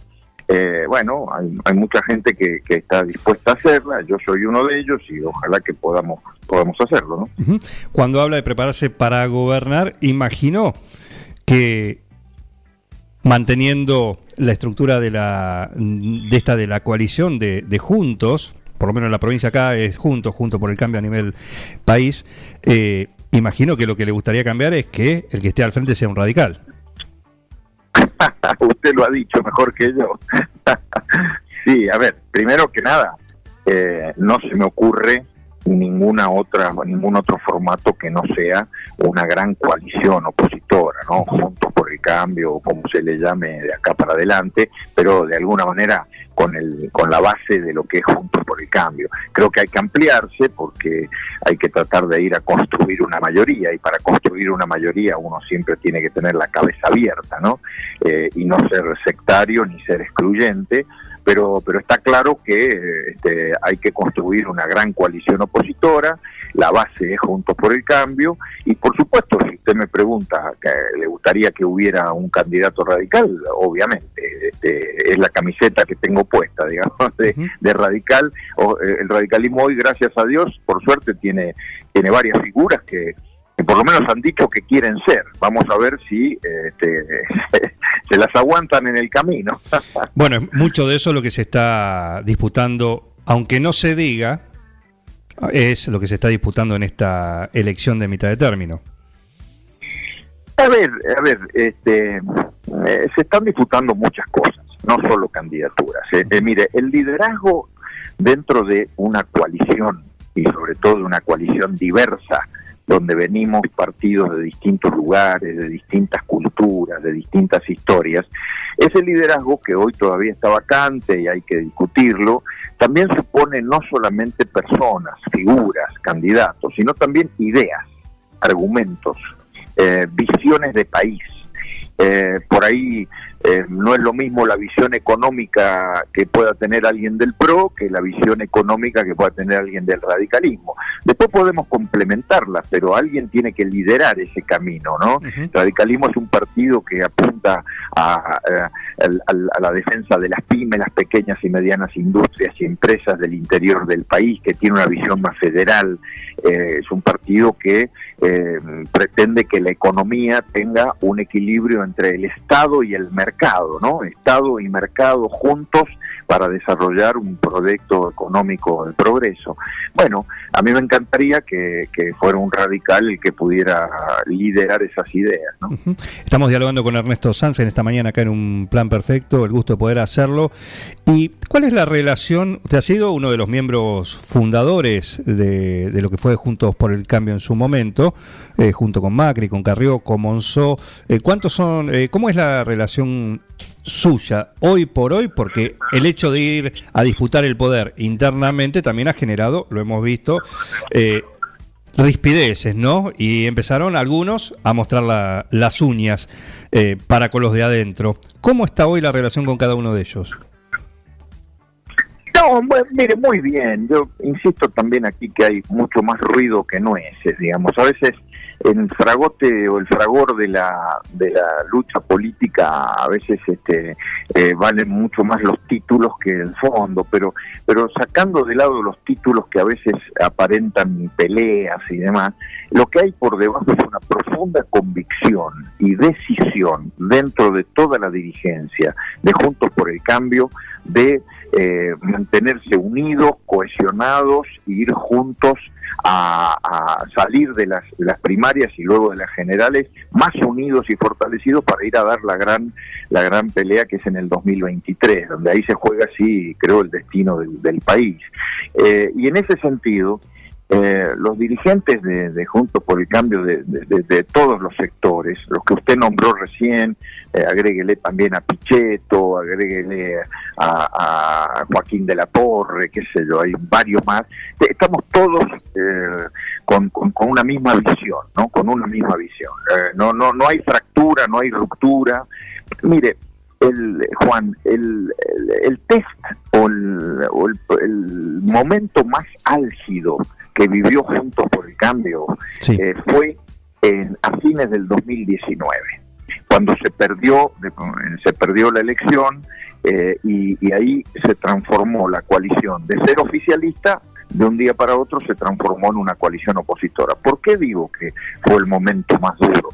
eh, 0.49 0.84
bueno, 0.88 1.26
hay, 1.64 1.75
mucha 1.75 2.02
gente 2.02 2.34
que, 2.34 2.61
está 2.68 3.04
dispuesta 3.04 3.52
a 3.52 3.54
hacerla, 3.54 4.02
yo 4.06 4.16
soy 4.25 4.44
uno 4.44 4.64
de 4.64 4.80
ellos 4.80 5.00
y 5.08 5.20
ojalá 5.22 5.61
que 5.61 5.72
podamos, 5.75 6.20
podamos 6.46 6.76
hacerlo. 6.80 7.28
¿no? 7.37 7.61
Cuando 7.92 8.20
habla 8.20 8.37
de 8.37 8.42
prepararse 8.42 8.90
para 8.90 9.25
gobernar, 9.26 9.94
imagino 10.00 10.75
que 11.44 12.02
manteniendo 13.22 14.18
la 14.37 14.52
estructura 14.52 15.00
de 15.00 15.11
la 15.11 15.70
de 15.75 16.37
esta 16.37 16.56
de 16.56 16.66
la 16.66 16.82
coalición 16.82 17.38
de, 17.38 17.78
juntos 17.78 18.54
por 18.78 18.88
lo 18.88 18.94
menos 18.94 19.06
en 19.06 19.12
la 19.12 19.20
provincia 19.20 19.50
acá 19.50 19.76
es 19.76 19.96
juntos 19.96 20.34
juntos 20.34 20.58
por 20.58 20.70
el 20.70 20.76
cambio 20.76 20.99
a 20.99 21.02
nivel 21.02 21.34
país 21.84 22.25
eh, 22.62 23.08
imagino 23.30 23.76
que 23.76 23.87
lo 23.87 23.94
que 23.94 24.06
le 24.06 24.11
gustaría 24.11 24.42
cambiar 24.42 24.75
es 24.75 24.87
que 24.87 25.26
el 25.30 25.40
que 25.40 25.49
esté 25.49 25.62
al 25.62 25.72
frente 25.72 25.94
sea 25.94 26.08
un 26.08 26.16
radical 26.16 26.62
usted 28.61 28.95
lo 28.95 29.05
ha 29.05 29.11
dicho 29.11 29.43
mejor 29.43 29.75
que 29.75 29.93
yo. 29.93 30.19
Sí 31.64 31.88
a 31.88 31.97
ver 31.97 32.17
primero 32.33 32.73
que 32.73 32.83
nada 32.83 33.14
eh, 33.67 34.12
no 34.17 34.38
se 34.41 34.57
me 34.57 34.64
ocurre 34.64 35.25
ninguna 35.64 36.31
otra 36.31 36.73
ningún 36.85 37.16
otro 37.16 37.38
formato 37.38 37.92
que 37.95 38.11
no 38.11 38.23
sea 38.35 38.66
una 38.99 39.26
gran 39.26 39.54
coalición 39.54 40.26
opositora 40.26 40.99
no 41.09 41.25
juntos 41.25 41.73
por 41.73 41.92
el 41.92 42.00
cambio 42.00 42.54
o 42.54 42.61
como 42.61 42.83
se 42.90 43.02
le 43.02 43.19
llame 43.19 43.61
de 43.61 43.75
acá 43.75 43.95
para 43.95 44.14
adelante 44.14 44.71
pero 44.95 45.25
de 45.25 45.37
alguna 45.37 45.64
manera 45.64 46.07
con 46.35 46.57
el 46.57 46.90
con 46.92 47.11
la 47.11 47.21
base 47.21 47.61
de 47.61 47.73
lo 47.73 47.85
que 47.85 47.99
es 47.99 48.04
juntos 48.04 48.42
por 48.45 48.61
el 48.61 48.69
cambio. 48.69 49.09
Creo 49.33 49.50
que 49.50 49.61
hay 49.61 49.69
que 49.69 49.78
ampliarse 49.78 50.49
porque 50.49 51.09
hay 51.45 51.57
que 51.57 51.69
tratar 51.69 52.07
de 52.07 52.23
ir 52.23 52.35
a 52.35 52.40
construir 52.40 53.02
una 53.02 53.21
mayoría 53.21 53.73
y 53.73 53.78
para 53.78 53.99
construir 53.99 54.50
una 54.50 54.66
mayoría 54.66 55.16
uno 55.19 55.40
siempre 55.49 55.76
tiene 55.76 56.00
que 56.00 56.11
tener 56.11 56.35
la 56.35 56.49
cabeza 56.49 56.88
abierta 56.88 57.38
no 57.40 57.61
eh, 58.04 58.28
y 58.35 58.45
no 58.45 58.57
ser 58.69 58.85
sectario 59.04 59.64
ni 59.64 59.81
ser 59.83 60.00
excluyente 60.00 60.87
pero, 61.25 61.62
pero 61.64 61.79
está 61.79 61.99
claro 61.99 62.41
que 62.45 63.12
este, 63.14 63.52
hay 63.62 63.76
que 63.76 63.93
construir 63.93 64.49
una 64.49 64.67
gran 64.67 64.93
coalición 64.93 65.41
opositora, 65.41 66.19
la 66.55 66.71
base 66.71 67.14
es 67.14 67.21
Juntos 67.21 67.57
por 67.57 67.73
el 67.73 67.85
Cambio, 67.85 68.37
y 68.64 68.75
por 68.75 68.95
supuesto, 68.97 69.38
si 69.49 69.57
usted 69.57 69.75
me 69.75 69.87
pregunta, 69.87 70.52
que 70.61 70.71
¿le 70.99 71.07
gustaría 71.07 71.50
que 71.50 71.64
hubiera 71.64 72.12
un 72.12 72.29
candidato 72.29 72.85
radical? 72.85 73.38
Obviamente, 73.57 74.49
este, 74.49 75.12
es 75.12 75.19
la 75.19 75.29
camiseta 75.29 75.85
que 75.85 75.97
tengo 75.97 76.25
puesta, 76.25 76.67
digamos, 76.69 77.17
de, 77.17 77.73
radical. 77.73 78.33
O, 78.57 78.79
eh, 78.81 78.99
el 79.00 79.09
radicalismo 79.09 79.62
hoy, 79.62 79.76
gracias 79.76 80.12
a 80.17 80.25
Dios, 80.26 80.61
por 80.67 80.83
suerte, 80.83 81.14
tiene, 81.14 81.55
tiene 81.93 82.11
varias 82.11 82.41
figuras 82.41 82.83
que 82.83 83.14
por 83.66 83.76
lo 83.76 83.85
menos 83.85 84.02
han 84.09 84.21
dicho 84.21 84.49
que 84.49 84.62
quieren 84.62 84.97
ser. 85.06 85.25
Vamos 85.38 85.64
a 85.71 85.78
ver 85.78 85.99
si 86.09 86.38
este, 86.42 87.04
se 88.11 88.18
las 88.18 88.35
aguantan 88.35 88.87
en 88.88 88.97
el 88.97 89.11
camino. 89.11 89.61
bueno, 90.14 90.49
mucho 90.52 90.87
de 90.87 90.97
eso 90.97 91.12
lo 91.12 91.23
que 91.23 91.30
se 91.30 91.42
está 91.42 92.23
disputando, 92.25 93.14
aunque 93.26 93.61
no 93.61 93.73
se 93.73 93.94
diga, 93.94 94.42
es 95.52 95.88
lo 95.88 96.00
que 96.00 96.06
se 96.06 96.14
está 96.14 96.28
disputando 96.28 96.76
en 96.76 96.82
esta 96.82 97.50
elección 97.52 97.99
de 97.99 98.09
mitad 98.09 98.28
de 98.28 98.37
término. 98.37 98.80
A 100.56 100.68
ver, 100.68 100.90
a 101.16 101.21
ver, 101.23 101.38
este, 101.54 102.16
eh, 102.16 103.09
se 103.14 103.23
están 103.23 103.44
disputando 103.44 103.94
muchas 103.94 104.26
cosas, 104.26 104.64
no 104.87 104.97
solo 105.09 105.28
candidaturas. 105.28 106.02
Eh. 106.12 106.25
Eh, 106.30 106.40
mire, 106.40 106.68
el 106.73 106.90
liderazgo 106.90 107.68
dentro 108.18 108.62
de 108.62 108.88
una 108.97 109.25
coalición 109.25 110.04
y 110.35 110.44
sobre 110.44 110.75
todo 110.76 110.97
de 110.97 111.02
una 111.02 111.21
coalición 111.21 111.76
diversa 111.76 112.49
donde 112.92 113.14
venimos 113.14 113.62
partidos 113.75 114.37
de 114.37 114.42
distintos 114.42 114.94
lugares, 114.94 115.56
de 115.56 115.68
distintas 115.70 116.22
culturas, 116.25 117.02
de 117.02 117.12
distintas 117.12 117.68
historias, 117.68 118.26
ese 118.76 119.02
liderazgo 119.02 119.58
que 119.62 119.75
hoy 119.75 119.92
todavía 119.92 120.32
está 120.32 120.50
vacante 120.50 121.18
y 121.18 121.26
hay 121.26 121.40
que 121.40 121.56
discutirlo, 121.56 122.42
también 122.78 123.08
supone 123.16 123.62
no 123.62 123.80
solamente 123.88 124.44
personas, 124.44 125.14
figuras, 125.32 125.94
candidatos, 126.02 126.75
sino 126.76 126.92
también 126.92 127.30
ideas, 127.38 127.80
argumentos, 128.40 129.16
eh, 129.76 130.06
visiones 130.12 130.75
de 130.75 130.84
país. 130.84 131.22
Eh, 132.02 132.40
por 132.49 132.64
ahí 132.64 133.09
eh, 133.44 133.64
no 133.68 133.94
es 133.94 134.00
lo 134.00 134.12
mismo 134.12 134.47
la 134.47 134.56
visión 134.56 134.94
económica 134.94 136.04
que 136.12 136.26
pueda 136.26 136.54
tener 136.54 136.87
alguien 136.87 137.18
del 137.18 137.35
PRO 137.35 137.73
que 137.76 137.90
la 137.90 138.00
visión 138.00 138.40
económica 138.40 139.04
que 139.04 139.14
pueda 139.14 139.30
tener 139.30 139.59
alguien 139.59 139.85
del 139.85 140.00
radicalismo. 140.00 140.76
Después 141.04 141.28
podemos 141.30 141.66
complementarla, 141.66 142.62
pero 142.71 142.94
alguien 142.94 143.28
tiene 143.28 143.52
que 143.52 143.64
liderar 143.64 144.18
ese 144.21 144.42
camino, 144.42 144.97
¿no? 145.00 145.21
El 145.25 145.50
radicalismo 145.52 146.09
es 146.09 146.16
un 146.16 146.28
partido 146.28 146.82
que 146.82 147.02
apunta 147.02 147.64
a, 147.97 148.40
la 148.99 149.72
defensa 149.72 150.18
de 150.18 150.28
las 150.28 150.42
pymes, 150.42 150.78
las 150.78 150.90
pequeñas 150.90 151.38
y 151.42 151.49
medianas 151.49 151.96
industrias 151.96 152.54
y 152.58 152.64
empresas 152.64 153.18
del 153.18 153.34
interior 153.34 153.87
del 153.87 154.04
país, 154.04 154.40
que 154.42 154.54
tiene 154.54 154.76
una 154.76 154.87
visión 154.87 155.20
más 155.20 155.37
federal. 155.38 155.99
Eh, 156.44 156.78
es 156.80 156.90
un 156.90 157.02
partido 157.02 157.52
que 157.52 157.90
eh, 158.20 158.61
pretende 158.92 159.44
que 159.44 159.61
la 159.61 159.70
economía 159.70 160.42
tenga 160.52 160.94
un 161.00 161.20
equilibrio 161.20 161.82
entre 161.82 162.14
el 162.14 162.25
Estado 162.25 162.82
y 162.82 162.94
el 162.94 163.11
mercado 163.11 163.32
mercado, 163.42 163.78
¿no? 163.80 164.02
Estado 164.02 164.61
y 164.61 164.68
mercado 164.68 165.28
juntos 165.28 165.88
para 166.26 166.49
desarrollar 166.49 167.16
un 167.16 167.37
proyecto 167.37 168.11
económico 168.11 168.87
de 168.87 168.92
progreso. 168.94 169.56
Bueno, 169.94 170.26
a 170.52 170.62
mí 170.62 170.72
me 170.72 170.78
encantaría 170.78 171.40
que, 171.40 171.88
fuera 172.18 172.38
un 172.38 172.50
radical 172.50 173.08
el 173.11 173.20
que 173.20 173.32
pudiera 173.32 173.88
liderar 174.26 174.82
esas 174.82 175.12
ideas. 175.14 175.54
¿no? 175.61 175.70
Estamos 176.25 176.50
dialogando 176.50 176.82
con 176.82 176.96
Ernesto 176.96 177.32
Sanz 177.34 177.58
en 177.61 177.68
esta 177.68 177.82
mañana 177.82 178.11
acá 178.11 178.22
en 178.22 178.28
un 178.28 178.68
plan 178.70 178.81
perfecto, 178.88 179.44
el 179.44 179.52
gusto 179.52 179.74
de 179.74 179.76
poder 179.78 179.98
hacerlo. 179.98 180.50
¿Y 181.06 181.30
cuál 181.48 181.64
es 181.64 181.72
la 181.72 181.84
relación? 181.84 182.60
Usted 182.64 182.78
ha 182.78 182.82
sido 182.82 183.12
uno 183.12 183.30
de 183.30 183.36
los 183.36 183.48
miembros 183.48 184.16
fundadores 184.16 185.22
de, 185.24 185.90
lo 186.00 186.10
que 186.10 186.16
fue 186.16 186.34
Juntos 186.36 186.74
por 186.74 186.92
el 186.92 187.06
Cambio 187.06 187.34
en 187.34 187.40
su 187.40 187.54
momento, 187.54 188.14
eh, 188.56 188.72
junto 188.72 189.00
con 189.00 189.12
Macri, 189.12 189.48
con 189.48 189.62
Carrió, 189.62 190.00
con 190.00 190.20
Monzó. 190.20 190.78
Eh, 191.08 191.20
¿Cuántos 191.20 191.52
son? 191.52 191.94
Eh, 191.94 192.08
¿Cómo 192.08 192.28
es 192.28 192.36
la 192.36 192.64
relación 192.64 193.42
suya 193.82 194.52
hoy 194.60 194.86
por 194.86 195.12
hoy, 195.12 195.28
porque 195.28 195.76
el 195.90 196.06
hecho 196.06 196.30
de 196.30 196.40
ir 196.40 196.72
a 196.92 197.02
disputar 197.02 197.44
el 197.44 197.56
poder 197.56 197.92
internamente 197.96 198.80
también 198.80 199.08
ha 199.08 199.12
generado, 199.12 199.66
lo 199.70 199.80
hemos 199.80 200.04
visto, 200.04 200.38
rispideces, 201.96 202.75
¿no? 202.75 203.12
Y 203.16 203.46
empezaron 203.46 203.96
algunos 203.96 204.54
a 204.62 204.72
mostrar 204.72 205.46
las 205.50 205.80
uñas 205.80 206.28
eh, 206.70 206.96
para 207.06 207.30
con 207.30 207.42
los 207.42 207.52
de 207.52 207.62
adentro. 207.62 208.18
¿Cómo 208.40 208.64
está 208.64 208.87
hoy 208.87 209.00
la 209.00 209.12
relación 209.12 209.44
con 209.44 209.58
cada 209.58 209.75
uno 209.75 209.94
de 209.94 210.00
ellos? 210.00 210.37
No, 212.42 212.61
mire, 212.90 213.14
muy 213.16 213.40
bien. 213.40 213.87
Yo 213.88 214.08
insisto 214.20 214.68
también 214.68 215.06
aquí 215.06 215.30
que 215.30 215.44
hay 215.44 215.62
mucho 215.68 216.02
más 216.02 216.18
ruido 216.20 216.64
que 216.64 216.80
nueces, 216.80 217.38
digamos. 217.38 217.72
A 217.78 217.84
veces 217.84 218.14
el 218.64 218.88
fragote 218.90 219.68
o 219.68 219.78
el 219.78 219.87
fragor 219.87 220.37
de 220.37 220.49
la, 220.49 221.00
de 221.12 221.30
la 221.30 221.46
lucha 221.70 222.00
política 222.00 222.94
a 222.94 223.08
veces 223.08 223.40
este, 223.46 223.96
eh, 224.34 224.54
valen 224.56 224.88
mucho 224.88 225.25
más 225.25 225.42
los 225.42 225.58
títulos 225.68 226.12
que 226.20 226.30
el 226.30 226.54
fondo, 226.56 227.06
pero, 227.11 227.34
pero 227.64 227.88
sacando 227.90 228.44
de 228.44 228.54
lado 228.56 228.82
los 228.82 228.99
títulos 229.04 229.46
que 229.49 229.61
a 229.61 229.64
veces 229.64 229.94
aparentan 230.20 231.11
peleas 231.16 231.80
y 231.90 231.99
demás, 231.99 232.34
lo 232.70 232.87
que 232.87 233.00
hay 233.00 233.12
por 233.12 233.37
debajo 233.37 233.66
es 233.68 233.84
una 233.84 234.00
profunda 234.00 234.64
convicción 234.70 235.52
y 235.78 235.94
decisión 235.94 236.92
dentro 236.96 237.50
de 237.50 237.64
toda 237.64 237.99
la 237.99 238.11
dirigencia 238.11 238.94
de 239.22 239.32
Juntos 239.32 239.70
por 239.75 239.90
el 239.90 240.02
Cambio 240.02 240.50
de 240.84 241.22
eh, 241.52 241.94
mantenerse 242.00 242.76
unidos, 242.76 243.32
cohesionados, 243.47 244.47
e 244.66 244.73
ir 244.73 244.92
juntos 244.92 245.59
a, 246.04 247.04
salir 247.14 247.52
de 247.54 247.66
las, 247.66 247.85
primarias 248.21 248.73
y 248.78 248.82
luego 248.82 249.11
de 249.11 249.16
las 249.16 249.30
generales 249.30 249.88
más 250.11 250.35
unidos 250.37 250.87
y 250.88 250.97
fortalecidos 250.97 251.64
para 251.64 251.85
ir 251.85 251.97
a 251.97 252.04
dar 252.04 252.23
la 252.25 252.37
gran 252.37 252.73
la 253.11 253.23
gran 253.23 253.50
pelea 253.50 253.85
que 253.85 253.97
es 253.97 254.06
en 254.06 254.16
el 254.16 254.28
2023 254.28 255.28
donde 255.28 255.50
ahí 255.50 255.62
se 255.62 255.75
juega 255.75 256.06
sí 256.16 256.56
creo 256.59 256.80
el 256.80 256.90
destino 256.90 257.38
del, 257.38 257.80
país. 257.80 258.18
Eh, 258.75 259.12
y 259.16 259.26
en 259.26 259.37
ese 259.37 259.56
sentido 259.59 260.21
eh, 260.75 261.09
los 261.19 261.38
dirigentes 261.38 262.00
de, 262.02 262.47
Juntos 262.47 262.83
por 262.83 262.99
el 262.99 263.07
Cambio 263.07 263.43
de, 263.43 264.23
todos 264.33 264.61
los 264.61 264.75
sectores, 264.76 265.47
los 265.49 265.62
que 265.64 265.75
usted 265.75 265.97
nombró 265.97 266.33
recién, 266.33 266.97
eh, 267.35 267.45
agréguele 267.47 267.97
también 267.97 268.35
a 268.35 268.41
Pichetto, 268.41 269.38
agréguele 269.38 270.17
a, 270.57 271.64
Joaquín 271.71 272.07
de 272.07 272.14
la 272.14 272.26
Torre, 272.26 272.88
qué 272.88 273.02
sé 273.12 273.23
yo, 273.29 273.43
hay 273.43 273.52
varios 273.69 274.05
más, 274.07 274.23
eh, 274.61 274.69
estamos 274.71 275.05
todos 275.11 275.45
eh, 275.75 276.26
con, 276.64 276.91
una 277.21 277.45
misma 277.45 277.75
visión, 277.75 278.25
¿no? 278.35 278.49
Con 278.49 278.71
una 278.71 278.87
misma 278.87 279.17
visión. 279.17 279.52
no, 279.95 280.14
no, 280.14 280.33
no 280.33 280.49
hay 280.49 280.61
fractura, 280.61 281.26
no 281.26 281.41
hay 281.41 281.50
ruptura. 281.50 282.25
Mire, 282.83 283.17
el, 283.61 284.00
Juan, 284.21 284.57
el, 284.64 285.12
el, 285.62 285.79
test 285.81 286.07
o, 286.52 286.67
el, 286.67 287.59
el, 287.83 288.41
momento 288.43 289.05
más 289.05 289.26
álgido 289.45 290.19
que 290.54 290.68
vivió 290.68 291.02
Juntos 291.02 291.47
por 291.50 291.68
el 291.68 291.76
Cambio 291.76 292.26
eh, 292.68 292.94
fue 293.06 293.37
en, 293.82 294.16
a 294.23 294.37
fines 294.38 294.71
del 294.71 294.87
2019, 294.87 295.78
cuando 296.49 296.76
se 296.76 296.90
perdió, 296.90 297.52
se 298.25 298.32
perdió 298.32 298.71
la 298.71 298.80
elección 298.80 299.42
eh, 299.85 300.16
y, 300.23 300.73
ahí 300.73 301.02
se 301.25 301.35
transformó 301.35 302.09
la 302.09 302.23
coalición 302.23 302.87
de 302.87 302.97
ser 303.04 303.18
oficialista 303.18 304.00
de 304.28 304.44
un 304.44 304.56
día 304.56 304.73
para 304.73 304.97
otro 304.97 305.21
se 305.21 305.35
transformó 305.35 305.88
en 305.88 305.97
una 305.97 306.14
coalición 306.14 306.56
opositora. 306.56 307.14
¿Por 307.16 307.40
qué 307.40 307.56
digo 307.56 307.90
que 307.92 308.11
fue 308.42 308.56
el 308.56 308.66
momento 308.66 309.18
más 309.18 309.37
duro? 309.38 309.71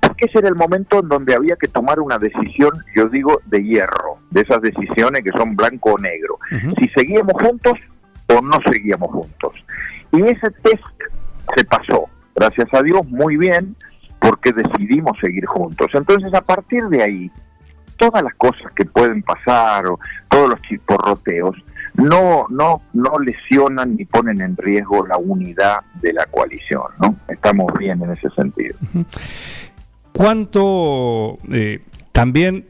Porque 0.00 0.26
ese 0.26 0.40
era 0.40 0.48
el 0.48 0.54
momento 0.54 0.98
en 1.00 1.08
donde 1.08 1.34
había 1.34 1.56
que 1.56 1.68
tomar 1.68 2.00
una 2.00 2.18
decisión, 2.18 2.72
yo 2.94 3.08
digo, 3.08 3.40
de 3.46 3.62
hierro, 3.62 4.18
de 4.30 4.42
esas 4.42 4.60
decisiones 4.60 5.22
que 5.22 5.30
son 5.30 5.56
blanco 5.56 5.92
o 5.92 5.98
negro. 5.98 6.38
Si 6.78 6.88
seguíamos 6.88 7.34
juntos 7.40 7.78
no 8.40 8.58
seguíamos 8.70 9.10
juntos. 9.10 9.52
Y 10.12 10.22
ese 10.22 10.50
test 10.62 10.84
se 11.56 11.64
pasó, 11.64 12.06
gracias 12.34 12.72
a 12.72 12.82
Dios, 12.82 13.06
muy 13.08 13.36
bien, 13.36 13.74
porque 14.20 14.52
decidimos 14.52 15.18
seguir 15.18 15.46
juntos. 15.46 15.88
Entonces, 15.94 16.32
a 16.32 16.40
partir 16.40 16.84
de 16.84 17.02
ahí, 17.02 17.30
todas 17.96 18.22
las 18.22 18.34
cosas 18.34 18.72
que 18.74 18.84
pueden 18.84 19.22
pasar, 19.22 19.86
o 19.86 19.98
todos 20.28 20.50
los 20.50 20.62
chisporroteos, 20.62 21.56
no, 21.94 22.46
no, 22.48 22.82
no 22.92 23.18
lesionan 23.18 23.96
ni 23.96 24.04
ponen 24.04 24.40
en 24.40 24.56
riesgo 24.56 25.06
la 25.06 25.18
unidad 25.18 25.80
de 26.00 26.12
la 26.12 26.26
coalición, 26.26 26.82
¿no? 27.00 27.16
Estamos 27.28 27.72
bien 27.78 28.02
en 28.02 28.12
ese 28.12 28.30
sentido. 28.30 28.76
¿Cuánto 30.12 31.38
eh, 31.50 31.82
también 32.12 32.66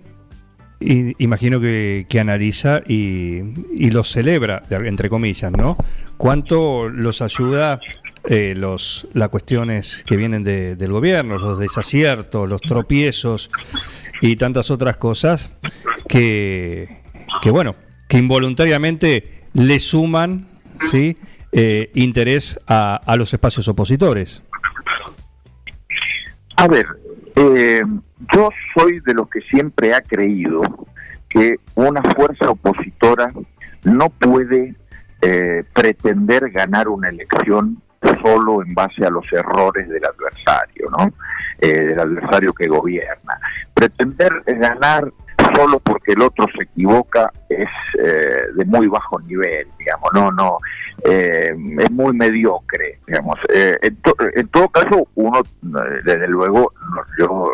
imagino 1.18 1.60
que, 1.60 2.06
analiza 2.20 2.82
y, 2.86 3.90
lo 3.90 4.04
celebra, 4.04 4.62
entre 4.70 5.08
comillas, 5.08 5.52
¿no? 5.52 5.76
¿Cuánto 6.16 6.88
los 6.88 7.22
ayuda 7.22 7.80
eh, 8.24 8.54
los 8.56 9.08
las 9.14 9.30
cuestiones 9.30 10.04
que 10.06 10.16
vienen 10.16 10.44
del 10.44 10.92
gobierno, 10.92 11.38
los 11.38 11.58
desaciertos, 11.58 12.48
los 12.48 12.60
tropiezos 12.60 13.50
y 14.20 14.36
tantas 14.36 14.70
otras 14.70 14.96
cosas 14.96 15.50
que, 16.08 16.88
que 17.42 17.50
bueno, 17.50 17.74
que 18.08 18.18
involuntariamente 18.18 19.42
le 19.54 19.80
suman 19.80 20.46
¿sí? 20.90 21.16
Eh, 21.50 21.90
interés 21.94 22.60
a, 22.66 23.00
a, 23.04 23.16
los 23.16 23.32
espacios 23.34 23.66
opositores? 23.66 24.42
A 26.56 26.68
ver, 26.68 26.86
eh, 27.34 27.82
yo 28.34 28.50
soy 28.76 29.00
de 29.00 29.14
los 29.14 29.28
que 29.28 29.40
siempre 29.42 29.94
ha 29.94 30.00
creído 30.00 30.62
que 31.28 31.56
una 31.74 32.02
fuerza 32.14 32.50
opositora 32.50 33.32
no 33.84 34.10
puede 34.10 34.74
eh, 35.22 35.64
pretender 35.72 36.50
ganar 36.50 36.88
una 36.88 37.08
elección 37.08 37.80
solo 38.20 38.62
en 38.62 38.74
base 38.74 39.04
a 39.06 39.10
los 39.10 39.32
errores 39.32 39.88
del 39.88 40.04
adversario, 40.04 40.88
¿no? 40.90 41.12
Eh, 41.58 41.86
del 41.86 42.00
adversario 42.00 42.52
que 42.52 42.66
gobierna. 42.66 43.38
Pretender 43.72 44.42
ganar 44.44 45.12
solo 45.54 45.78
porque 45.80 46.12
el 46.12 46.22
otro 46.22 46.46
se 46.56 46.64
equivoca 46.64 47.32
es 47.48 47.68
eh, 48.00 48.42
de 48.54 48.64
muy 48.64 48.88
bajo 48.88 49.20
nivel, 49.20 49.68
digamos, 49.78 50.12
no, 50.12 50.32
no, 50.32 50.58
es 51.04 51.90
muy 51.90 52.12
mediocre, 52.12 52.98
digamos. 53.06 53.38
En, 53.48 53.96
en, 54.34 54.48
todo 54.48 54.68
caso, 54.68 55.08
uno, 55.14 55.42
desde 56.04 56.28
luego, 56.28 56.72
yo 57.18 57.52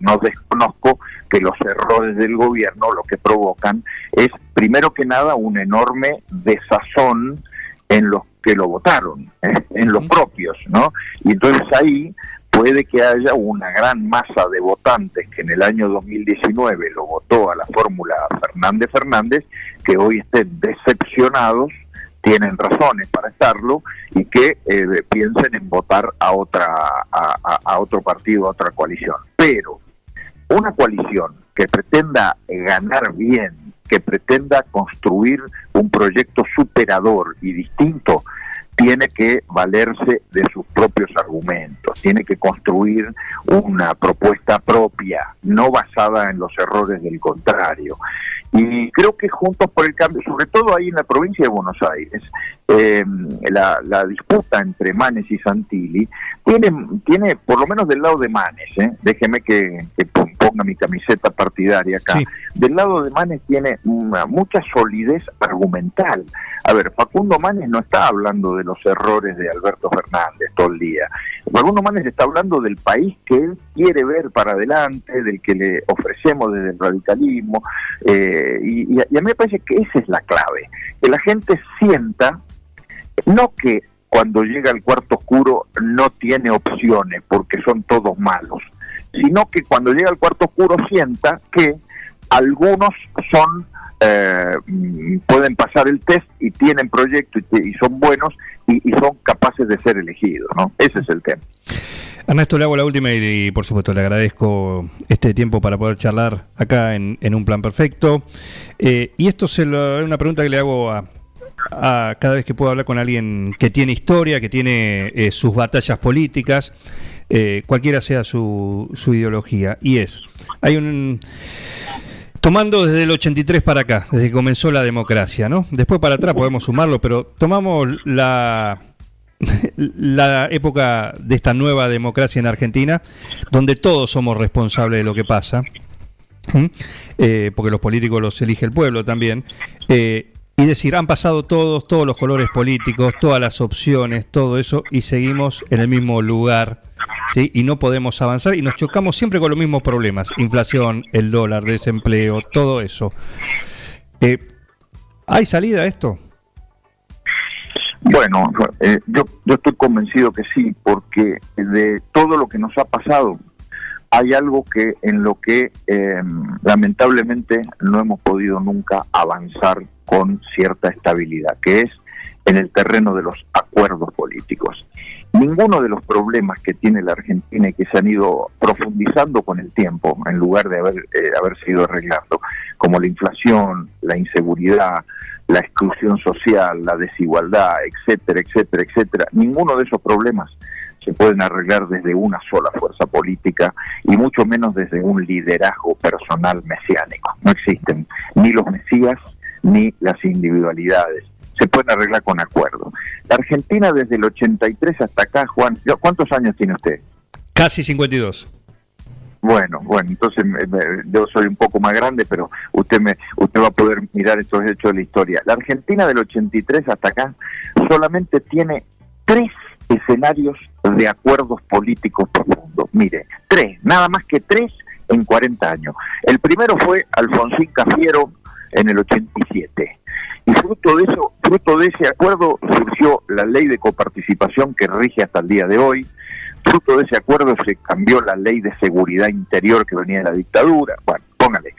no, 0.00 0.18
desconozco 0.18 0.98
que 1.28 1.40
los 1.40 1.54
errores 1.60 2.16
del 2.16 2.36
gobierno 2.36 2.92
lo 2.92 3.02
que 3.02 3.16
provocan 3.16 3.84
es, 4.12 4.28
primero 4.54 4.92
que 4.92 5.04
nada, 5.04 5.34
un 5.34 5.58
enorme 5.58 6.22
desazón 6.30 7.42
en 7.88 8.10
los 8.10 8.22
que 8.42 8.54
lo 8.54 8.68
votaron, 8.68 9.30
¿eh? 9.42 9.54
en 9.70 9.92
los 9.92 10.06
propios, 10.06 10.56
¿no? 10.68 10.92
Y 11.24 11.32
entonces 11.32 11.66
ahí 11.72 12.14
puede 12.50 12.84
que 12.84 13.02
haya 13.02 13.34
una 13.34 13.70
gran 13.72 14.08
masa 14.08 14.48
de 14.50 14.60
votantes 14.60 15.28
que 15.28 15.42
en 15.42 15.50
el 15.50 15.62
año 15.62 15.88
2019 15.88 16.90
lo 16.94 17.06
votó 17.06 17.50
a 17.50 17.56
la 17.56 17.66
fórmula 17.66 18.14
Fernández 18.40 18.90
Fernández, 18.90 19.44
que 19.84 19.96
hoy 19.96 20.20
estén 20.20 20.58
decepcionados 20.60 21.70
tienen 22.26 22.58
razones 22.58 23.08
para 23.08 23.28
estarlo 23.28 23.84
y 24.10 24.24
que 24.24 24.58
eh, 24.66 25.02
piensen 25.08 25.54
en 25.54 25.68
votar 25.68 26.08
a 26.18 26.32
otra 26.32 26.66
a, 27.12 27.78
otro 27.78 28.02
partido, 28.02 28.46
a 28.46 28.50
otra 28.50 28.72
coalición. 28.72 29.14
Pero 29.36 29.80
una 30.48 30.72
coalición 30.72 31.36
que 31.54 31.68
pretenda 31.68 32.36
ganar 32.48 33.12
bien, 33.12 33.72
que 33.88 34.00
pretenda 34.00 34.64
construir 34.72 35.40
un 35.72 35.88
proyecto 35.88 36.42
superador 36.56 37.36
y 37.40 37.52
distinto, 37.52 38.24
tiene 38.76 39.08
que 39.08 39.42
valerse 39.48 40.22
de 40.30 40.44
sus 40.52 40.66
propios 40.66 41.10
argumentos, 41.16 42.00
tiene 42.00 42.24
que 42.24 42.36
construir 42.36 43.12
una 43.46 43.94
propuesta 43.94 44.58
propia, 44.58 45.34
no 45.42 45.70
basada 45.70 46.30
en 46.30 46.38
los 46.38 46.52
errores 46.58 47.02
del 47.02 47.18
contrario. 47.18 47.96
Y 48.52 48.90
creo 48.92 49.16
que 49.16 49.28
Juntos 49.28 49.70
por 49.70 49.86
el 49.86 49.94
Cambio, 49.94 50.22
sobre 50.22 50.46
todo 50.46 50.76
ahí 50.76 50.88
en 50.88 50.94
la 50.94 51.04
provincia 51.04 51.44
de 51.44 51.48
Buenos 51.48 51.76
Aires, 51.90 52.22
eh, 52.68 53.04
la, 53.50 54.04
disputa 54.06 54.60
entre 54.60 54.92
Manes 54.92 55.30
y 55.30 55.38
Santilli 55.38 56.08
tiene, 56.44 56.70
tiene, 57.04 57.36
por 57.36 57.60
lo 57.60 57.66
menos 57.66 57.88
del 57.88 58.02
lado 58.02 58.18
de 58.18 58.28
Manes, 58.28 58.78
¿eh? 58.78 58.92
déjeme 59.02 59.40
que, 59.40 59.84
ponga 60.46 60.64
mi 60.64 60.76
camiseta 60.76 61.30
partidaria 61.30 61.96
acá, 61.98 62.20
del 62.54 62.74
lado 62.74 63.02
de 63.02 63.10
Manes 63.10 63.40
tiene 63.46 63.78
mucha 63.84 64.62
solidez 64.72 65.28
argumental. 65.40 66.24
A 66.64 66.72
ver, 66.72 66.92
Facundo 66.96 67.38
Manes 67.38 67.68
no 67.68 67.80
está 67.80 68.08
hablando 68.08 68.56
de 68.56 68.64
los 68.64 68.78
errores 68.84 69.36
de 69.36 69.48
Alberto 69.50 69.90
Fernández 69.90 70.50
todo 70.54 70.68
el 70.68 70.78
día. 70.78 71.08
Facundo 71.52 71.82
Manes 71.82 72.06
está 72.06 72.24
hablando 72.24 72.60
del 72.60 72.76
país 72.76 73.16
que 73.24 73.36
él 73.36 73.58
quiere 73.74 74.04
ver 74.04 74.30
para 74.30 74.52
adelante, 74.52 75.22
del 75.22 75.40
que 75.40 75.54
le 75.54 75.82
ofrecemos 75.86 76.52
desde 76.52 76.70
el 76.70 76.78
radicalismo. 76.78 77.62
Eh, 78.04 78.60
y, 78.62 79.00
a, 79.00 79.06
mí 79.10 79.20
me 79.22 79.34
parece 79.34 79.60
que 79.60 79.76
esa 79.76 79.98
es 79.98 80.08
la 80.08 80.20
clave, 80.20 80.68
que 81.02 81.10
la 81.10 81.18
gente 81.20 81.60
sienta, 81.78 82.40
no 83.24 83.52
que 83.56 83.82
cuando 84.08 84.42
llega 84.44 84.70
al 84.70 84.82
cuarto 84.82 85.16
oscuro 85.16 85.66
no 85.82 86.10
tiene 86.10 86.50
opciones 86.50 87.22
porque 87.28 87.60
son 87.62 87.82
todos 87.82 88.18
malos, 88.18 88.62
sino 89.22 89.50
que 89.50 89.62
cuando 89.62 89.92
llega 89.92 90.10
al 90.10 90.18
cuarto 90.18 90.46
oscuro 90.46 90.76
sienta 90.88 91.40
que 91.50 91.74
algunos 92.30 92.90
son 93.30 93.66
eh, 94.00 94.54
mm, 94.66 95.18
pueden 95.26 95.56
pasar 95.56 95.88
el 95.88 96.00
test 96.00 96.26
y 96.38 96.50
tienen 96.50 96.88
proyecto 96.88 97.38
y, 97.38 97.72
son 97.74 97.98
buenos 97.98 98.34
y, 98.66 98.80
son 98.92 99.16
capaces 99.22 99.66
de 99.68 99.78
ser 99.80 99.96
elegidos, 99.96 100.48
¿no? 100.56 100.72
Ese 100.78 100.98
es 101.00 101.08
el 101.08 101.22
tema. 101.22 101.40
Ernesto, 102.26 102.58
le 102.58 102.64
hago 102.64 102.76
la 102.76 102.84
última 102.84 103.12
y, 103.12 103.50
por 103.52 103.64
supuesto 103.64 103.94
le 103.94 104.00
agradezco 104.00 104.90
este 105.08 105.32
tiempo 105.32 105.60
para 105.60 105.78
poder 105.78 105.96
charlar 105.96 106.48
acá 106.56 106.94
en, 106.96 107.34
un 107.34 107.44
plan 107.44 107.62
perfecto. 107.62 108.22
Eh, 108.78 109.12
y 109.16 109.28
esto 109.28 109.46
es 109.46 109.58
una 109.60 110.18
pregunta 110.18 110.42
que 110.42 110.48
le 110.48 110.58
hago 110.58 110.90
a, 110.90 111.04
cada 111.70 112.34
vez 112.34 112.44
que 112.44 112.54
puedo 112.54 112.72
hablar 112.72 112.84
con 112.84 112.98
alguien 112.98 113.54
que 113.58 113.70
tiene 113.70 113.92
historia, 113.92 114.40
que 114.40 114.48
tiene 114.48 115.12
eh, 115.14 115.30
sus 115.30 115.54
batallas 115.54 115.98
políticas, 115.98 116.74
cualquiera 117.66 118.00
sea 118.00 118.24
su, 118.24 118.90
su 118.94 119.14
ideología. 119.14 119.78
Y 119.80 119.98
es, 119.98 120.22
hay 120.60 120.76
un 120.76 121.20
Tomando 122.46 122.86
desde 122.86 123.02
el 123.02 123.10
83 123.10 123.60
para 123.60 123.80
acá, 123.80 124.06
desde 124.12 124.28
que 124.28 124.32
comenzó 124.32 124.70
la 124.70 124.84
democracia, 124.84 125.48
¿no? 125.48 125.66
Después 125.72 125.98
para 125.98 126.14
atrás 126.14 126.32
podemos 126.32 126.62
sumarlo, 126.62 127.00
pero 127.00 127.26
tomamos 127.26 127.88
la, 128.04 128.80
la 129.76 130.46
época 130.52 131.16
de 131.18 131.34
esta 131.34 131.54
nueva 131.54 131.88
democracia 131.88 132.38
en 132.38 132.46
Argentina, 132.46 133.02
donde 133.50 133.74
todos 133.74 134.12
somos 134.12 134.36
responsables 134.36 134.98
de 134.98 135.02
lo 135.02 135.12
que 135.12 135.24
pasa, 135.24 135.64
eh, 137.18 137.50
porque 137.56 137.72
los 137.72 137.80
políticos 137.80 138.22
los 138.22 138.40
elige 138.40 138.64
el 138.64 138.70
pueblo 138.70 139.04
también, 139.04 139.42
eh, 139.88 140.32
y 140.56 140.66
decir, 140.66 140.94
han 140.94 141.08
pasado 141.08 141.44
todos, 141.44 141.88
todos 141.88 142.06
los 142.06 142.16
colores 142.16 142.46
políticos, 142.54 143.14
todas 143.20 143.40
las 143.40 143.60
opciones, 143.60 144.24
todo 144.24 144.56
eso, 144.60 144.84
y 144.92 145.00
seguimos 145.00 145.64
en 145.70 145.80
el 145.80 145.88
mismo 145.88 146.22
lugar 146.22 146.85
¿sí? 147.32 147.50
y 147.54 147.62
no 147.62 147.78
podemos 147.78 148.20
avanzar 148.22 148.54
y 148.54 148.62
nos 148.62 148.74
chocamos 148.74 149.16
siempre 149.16 149.40
con 149.40 149.50
los 149.50 149.58
mismos 149.58 149.82
problemas, 149.82 150.30
inflación, 150.36 151.04
el 151.12 151.30
dólar, 151.30 151.64
desempleo, 151.64 152.40
todo 152.52 152.80
eso. 152.80 153.12
Eh, 154.20 154.38
¿Hay 155.26 155.44
salida 155.44 155.82
a 155.82 155.86
esto? 155.86 156.18
Bueno, 158.00 158.52
eh, 158.80 159.00
yo, 159.06 159.24
yo 159.44 159.54
estoy 159.54 159.74
convencido 159.74 160.32
que 160.32 160.42
sí, 160.54 160.74
porque 160.82 161.38
de 161.56 162.00
todo 162.12 162.36
lo 162.36 162.48
que 162.48 162.58
nos 162.58 162.76
ha 162.78 162.84
pasado, 162.84 163.38
hay 164.10 164.32
algo 164.32 164.64
que 164.64 164.94
en 165.02 165.22
lo 165.22 165.34
que 165.40 165.72
em, 165.86 166.56
lamentablemente 166.62 167.62
no 167.80 168.00
hemos 168.00 168.20
podido 168.20 168.60
nunca 168.60 169.04
avanzar 169.12 169.82
con 170.04 170.40
cierta 170.54 170.88
estabilidad, 170.88 171.58
que 171.60 171.80
es 171.80 171.90
en 172.46 172.56
el 172.56 172.70
terreno 172.70 173.14
de 173.14 173.22
los 173.22 173.44
acuerdos 173.52 174.14
políticos. 174.14 174.86
Ninguno 175.32 175.82
de 175.82 175.88
los 175.88 176.04
problemas 176.06 176.62
que 176.62 176.72
tiene 176.72 177.02
la 177.02 177.12
Argentina 177.12 177.68
y 177.68 177.72
que 177.74 177.84
se 177.86 177.98
han 177.98 178.06
ido 178.06 178.50
profundizando 178.58 179.42
con 179.42 179.58
el 179.58 179.70
tiempo, 179.72 180.16
en 180.26 180.38
lugar 180.38 180.68
de 180.68 180.78
haber, 180.78 180.94
eh, 180.94 181.30
haberse 181.38 181.70
ido 181.70 181.84
arreglando, 181.84 182.40
como 182.78 182.98
la 183.00 183.08
inflación, 183.08 183.90
la 184.00 184.16
inseguridad, 184.16 185.04
la 185.48 185.58
exclusión 185.58 186.18
social, 186.18 186.84
la 186.84 186.96
desigualdad, 186.96 187.76
etcétera, 187.84 188.40
etcétera, 188.40 188.84
etcétera, 188.84 189.26
ninguno 189.32 189.76
de 189.76 189.84
esos 189.84 190.00
problemas 190.00 190.50
se 191.04 191.12
pueden 191.12 191.40
arreglar 191.42 191.86
desde 191.88 192.14
una 192.14 192.40
sola 192.50 192.70
fuerza 192.72 193.06
política 193.06 193.72
y 194.04 194.16
mucho 194.16 194.44
menos 194.44 194.74
desde 194.74 195.00
un 195.00 195.24
liderazgo 195.24 195.94
personal 195.96 196.62
mesiánico. 196.64 197.36
No 197.42 197.52
existen 197.52 198.06
ni 198.34 198.50
los 198.50 198.66
mesías 198.66 199.18
ni 199.62 199.94
las 200.00 200.22
individualidades 200.24 201.24
se 201.58 201.66
pueden 201.68 201.90
arreglar 201.90 202.22
con 202.22 202.40
acuerdo. 202.40 202.92
La 203.28 203.36
Argentina 203.36 203.92
desde 203.92 204.16
el 204.16 204.24
83 204.24 205.00
hasta 205.00 205.22
acá, 205.22 205.46
Juan, 205.46 205.78
¿cuántos 206.00 206.30
años 206.32 206.54
tiene 206.56 206.74
usted? 206.74 207.00
Casi 207.52 207.82
52. 207.82 208.48
Bueno, 209.40 209.80
bueno, 209.82 210.10
entonces 210.10 210.44
yo 211.06 211.26
soy 211.32 211.46
un 211.46 211.56
poco 211.56 211.78
más 211.78 211.94
grande, 211.94 212.26
pero 212.26 212.50
usted 212.72 213.00
me 213.00 213.16
usted 213.36 213.60
va 213.60 213.68
a 213.68 213.70
poder 213.70 214.02
mirar 214.12 214.40
estos 214.40 214.64
hechos 214.64 214.90
de 214.90 214.94
la 214.94 215.02
historia. 215.02 215.42
La 215.44 215.52
Argentina 215.52 216.06
del 216.06 216.18
83 216.18 216.88
hasta 216.88 217.08
acá 217.08 217.34
solamente 217.88 218.40
tiene 218.40 218.84
tres 219.24 219.50
escenarios 219.88 220.58
de 220.82 221.06
acuerdos 221.06 221.62
políticos 221.62 222.28
profundos. 222.30 222.88
Mire, 222.92 223.26
tres, 223.46 223.78
nada 223.84 224.08
más 224.08 224.24
que 224.24 224.40
tres 224.40 224.72
en 225.08 225.24
40 225.24 225.70
años. 225.70 225.94
El 226.22 226.38
primero 226.38 226.76
fue 226.78 227.06
Alfonsín 227.12 227.70
Cafiero 227.72 228.32
en 228.72 228.88
el 228.88 228.98
87. 228.98 229.98
Y 230.46 230.52
fruto 230.52 230.96
de 230.96 231.04
eso, 231.04 231.32
fruto 231.42 231.76
de 231.78 231.86
ese 231.88 232.08
acuerdo 232.08 232.58
surgió 232.72 233.22
la 233.28 233.44
ley 233.44 233.66
de 233.66 233.78
coparticipación 233.78 234.74
que 234.74 234.86
rige 234.86 235.22
hasta 235.22 235.40
el 235.40 235.48
día 235.48 235.66
de 235.66 235.76
hoy. 235.76 236.06
Fruto 236.64 236.96
de 236.96 237.04
ese 237.04 237.16
acuerdo 237.16 237.54
se 237.64 237.76
cambió 237.76 238.20
la 238.20 238.36
ley 238.36 238.60
de 238.60 238.74
seguridad 238.76 239.28
interior 239.28 239.84
que 239.84 239.96
venía 239.96 240.18
de 240.18 240.24
la 240.24 240.32
dictadura. 240.32 240.94
Bueno, 241.04 241.24
póngale. 241.36 241.74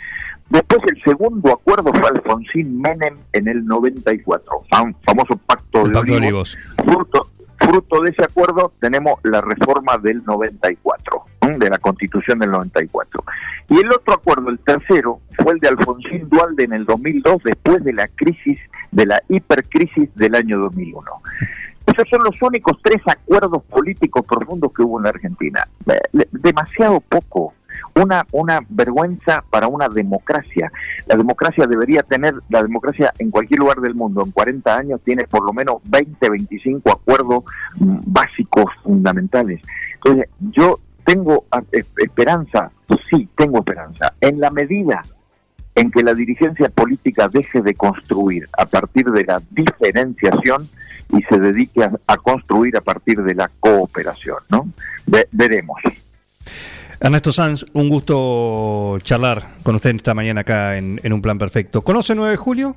Después 0.49 0.81
el 0.87 1.01
segundo 1.03 1.53
acuerdo 1.53 1.91
fue 1.93 2.09
Alfonsín 2.09 2.81
Menem 2.81 3.17
en 3.33 3.47
el 3.47 3.65
94, 3.65 4.63
famoso 5.03 5.37
pacto, 5.45 5.87
de, 5.87 6.15
Olivos. 6.15 6.57
Fruto, 6.85 7.27
fruto 7.57 8.01
de 8.01 8.11
ese 8.11 8.23
acuerdo 8.23 8.71
tenemos 8.79 9.19
la 9.23 9.41
reforma 9.41 9.97
del 9.97 10.23
94, 10.23 11.16
de 11.55 11.69
la 11.69 11.77
constitución 11.77 12.39
del 12.39 12.51
94. 12.51 13.23
Y 13.69 13.79
el 13.79 13.91
otro 13.91 14.13
acuerdo, 14.13 14.49
el 14.49 14.59
tercero, 14.59 15.19
fue 15.37 15.53
el 15.53 15.59
de 15.59 15.69
Alfonsín 15.69 16.29
Dualde 16.29 16.63
en 16.63 16.73
el 16.73 16.85
2002, 16.85 17.43
después 17.43 17.83
de 17.83 17.93
la 17.93 18.07
crisis, 18.07 18.59
de 18.91 19.05
la 19.05 19.21
hipercrisis 19.29 20.13
del 20.15 20.35
año 20.35 20.59
2001. 20.59 21.03
Esos 21.87 22.09
son 22.09 22.23
los 22.23 22.41
únicos 22.41 22.77
tres 22.83 23.01
acuerdos 23.05 23.63
políticos 23.63 24.25
profundos 24.25 24.73
que 24.73 24.83
hubo 24.83 24.99
en 24.99 25.03
la 25.03 25.09
Argentina. 25.09 25.65
Eh, 25.89 26.27
demasiado 26.31 26.99
poco. 26.99 27.53
Una, 27.95 28.25
una 28.31 28.59
vergüenza 28.69 29.43
para 29.49 29.67
una 29.67 29.87
democracia. 29.87 30.71
La 31.05 31.15
democracia 31.15 31.67
debería 31.67 32.01
tener, 32.03 32.33
la 32.49 32.63
democracia 32.63 33.13
en 33.19 33.29
cualquier 33.29 33.59
lugar 33.59 33.77
del 33.81 33.93
mundo, 33.93 34.23
en 34.23 34.31
40 34.31 34.77
años, 34.77 35.01
tiene 35.03 35.25
por 35.25 35.45
lo 35.45 35.53
menos 35.53 35.77
20, 35.85 36.29
25 36.29 36.91
acuerdos 36.91 37.43
mm, 37.75 37.99
básicos, 38.05 38.65
fundamentales. 38.83 39.61
Entonces, 39.95 40.29
yo 40.39 40.79
tengo 41.07 41.45
esperanza, 41.95 42.69
sí, 43.09 43.29
tengo 43.37 43.59
esperanza. 43.59 44.13
En 44.19 44.41
la 44.41 44.51
medida 44.51 45.01
en 45.73 45.89
que 45.89 46.03
la 46.03 46.13
dirigencia 46.13 46.67
política 46.67 47.29
deje 47.29 47.61
de 47.61 47.75
construir 47.75 48.45
a 48.57 48.65
partir 48.65 49.05
de 49.05 49.23
la 49.23 49.41
diferenciación 49.51 50.67
y 51.13 51.21
se 51.23 51.39
dedique 51.39 51.81
a, 51.81 52.17
construir 52.17 52.75
a 52.75 52.81
partir 52.81 53.23
de 53.23 53.35
la 53.35 53.49
cooperación, 53.61 54.39
¿no? 54.49 54.67
veremos. 55.31 55.77
Ernesto 56.99 57.31
Sanz, 57.31 57.65
un 57.71 57.87
gusto 57.87 58.97
charlar 58.99 59.43
con 59.63 59.75
usted 59.75 59.95
esta 59.95 60.13
mañana 60.13 60.41
acá 60.41 60.77
en, 60.77 60.99
Un 61.13 61.21
Plan 61.21 61.37
Perfecto. 61.37 61.83
¿Conoce 61.83 62.15
9 62.15 62.31
de 62.31 62.37
julio? 62.37 62.75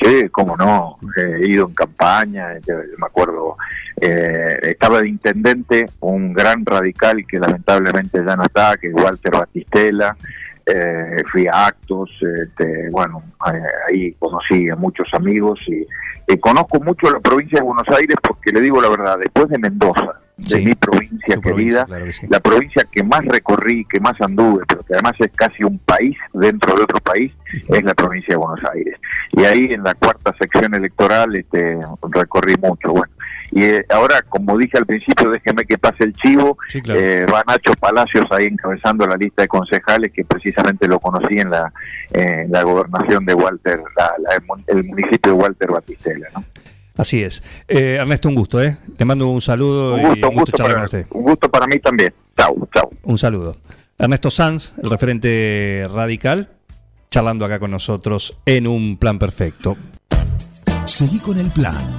Sí, 0.00 0.28
cómo 0.30 0.56
no, 0.56 0.98
he 1.16 1.46
ido 1.46 1.68
en 1.68 1.74
campaña, 1.74 2.48
me 2.48 3.06
acuerdo, 3.06 3.56
eh, 4.00 4.58
estaba 4.62 5.00
de 5.00 5.08
intendente 5.08 5.86
un 6.00 6.32
gran 6.32 6.66
radical 6.66 7.24
que 7.26 7.38
lamentablemente 7.38 8.22
ya 8.26 8.36
no 8.36 8.42
está, 8.42 8.76
que 8.76 8.88
es 8.88 8.94
Walter 8.94 9.32
Batistela, 9.32 10.16
eh, 10.66 11.22
fui 11.30 11.46
a 11.46 11.66
actos, 11.66 12.10
este, 12.20 12.88
bueno, 12.90 13.22
ahí 13.88 14.12
conocí 14.18 14.68
a 14.70 14.76
muchos 14.76 15.12
amigos 15.12 15.60
y, 15.68 15.86
conozco 16.40 16.80
mucho 16.80 17.10
la 17.10 17.20
provincia 17.20 17.58
de 17.60 17.64
Buenos 17.64 17.88
Aires 17.88 18.16
porque 18.20 18.50
le 18.50 18.60
digo 18.60 18.80
la 18.80 18.88
verdad, 18.88 19.18
después 19.18 19.48
de 19.48 19.58
Mendoza, 19.58 20.20
de 20.36 20.64
mi 20.64 20.74
provincia 20.74 21.36
querida, 21.40 21.86
la 22.28 22.40
provincia 22.40 22.84
que 22.90 23.04
más 23.04 23.24
recorrí, 23.24 23.84
que 23.84 24.00
más 24.00 24.20
anduve, 24.20 24.64
pero 24.66 24.82
que 24.82 24.94
además 24.94 25.14
es 25.20 25.30
casi 25.32 25.62
un 25.62 25.78
país 25.78 26.16
dentro 26.32 26.76
de 26.76 26.82
otro 26.82 26.98
país, 27.00 27.32
es 27.68 27.84
la 27.84 27.94
provincia 27.94 28.34
de 28.34 28.36
Buenos 28.36 28.64
Aires. 28.74 28.98
Y 29.32 29.44
ahí 29.44 29.72
en 29.72 29.84
la 29.84 29.94
cuarta 29.94 30.34
sección 30.38 30.74
electoral 30.74 31.36
este, 31.36 31.78
recorrí 32.10 32.54
mucho. 32.56 32.88
Bueno, 32.88 33.13
y 33.54 33.64
eh, 33.64 33.86
ahora, 33.88 34.22
como 34.22 34.58
dije 34.58 34.76
al 34.78 34.84
principio, 34.84 35.30
déjeme 35.30 35.64
que 35.64 35.78
pase 35.78 36.04
el 36.04 36.12
chivo, 36.14 36.58
eh, 36.74 37.24
va 37.32 37.44
Nacho 37.46 37.72
Palacios 37.78 38.26
ahí 38.30 38.46
encabezando 38.46 39.06
la 39.06 39.16
lista 39.16 39.42
de 39.42 39.48
concejales 39.48 40.12
que 40.12 40.24
precisamente 40.24 40.88
lo 40.88 40.98
conocí 40.98 41.38
en 41.38 41.50
la, 41.50 41.72
la 42.48 42.62
gobernación 42.62 43.24
de 43.24 43.34
Walter, 43.34 43.80
el 44.66 44.84
municipio 44.84 45.32
de 45.32 45.38
Walter 45.38 45.70
Batistela. 45.70 46.28
¿no? 46.34 46.44
Así 46.96 47.22
es. 47.22 47.42
Eh, 47.66 47.96
Ernesto, 48.00 48.28
un 48.28 48.34
gusto, 48.36 48.62
¿eh? 48.62 48.76
Te 48.96 49.04
mando 49.04 49.28
un 49.28 49.40
saludo 49.40 49.94
un 49.94 50.02
gusto, 50.02 50.16
y 50.16 50.24
un 50.24 50.34
gusto, 50.34 50.56
charlar 50.56 50.76
con 50.76 50.84
usted. 50.84 51.06
Un 51.10 51.22
gusto 51.22 51.50
para 51.50 51.66
mí 51.66 51.78
también. 51.78 52.14
Chau, 52.36 52.68
chau. 52.74 52.90
Un 53.02 53.18
saludo. 53.18 53.56
Ernesto 53.98 54.30
Sanz, 54.30 54.74
el 54.82 54.90
referente 54.90 55.86
radical, 55.92 56.50
charlando 57.10 57.44
acá 57.44 57.58
con 57.58 57.70
nosotros 57.70 58.36
en 58.46 58.66
un 58.66 58.96
plan 58.96 59.18
perfecto. 59.18 59.76
Seguí 60.86 61.18
con 61.18 61.38
el 61.38 61.50
plan. 61.50 61.98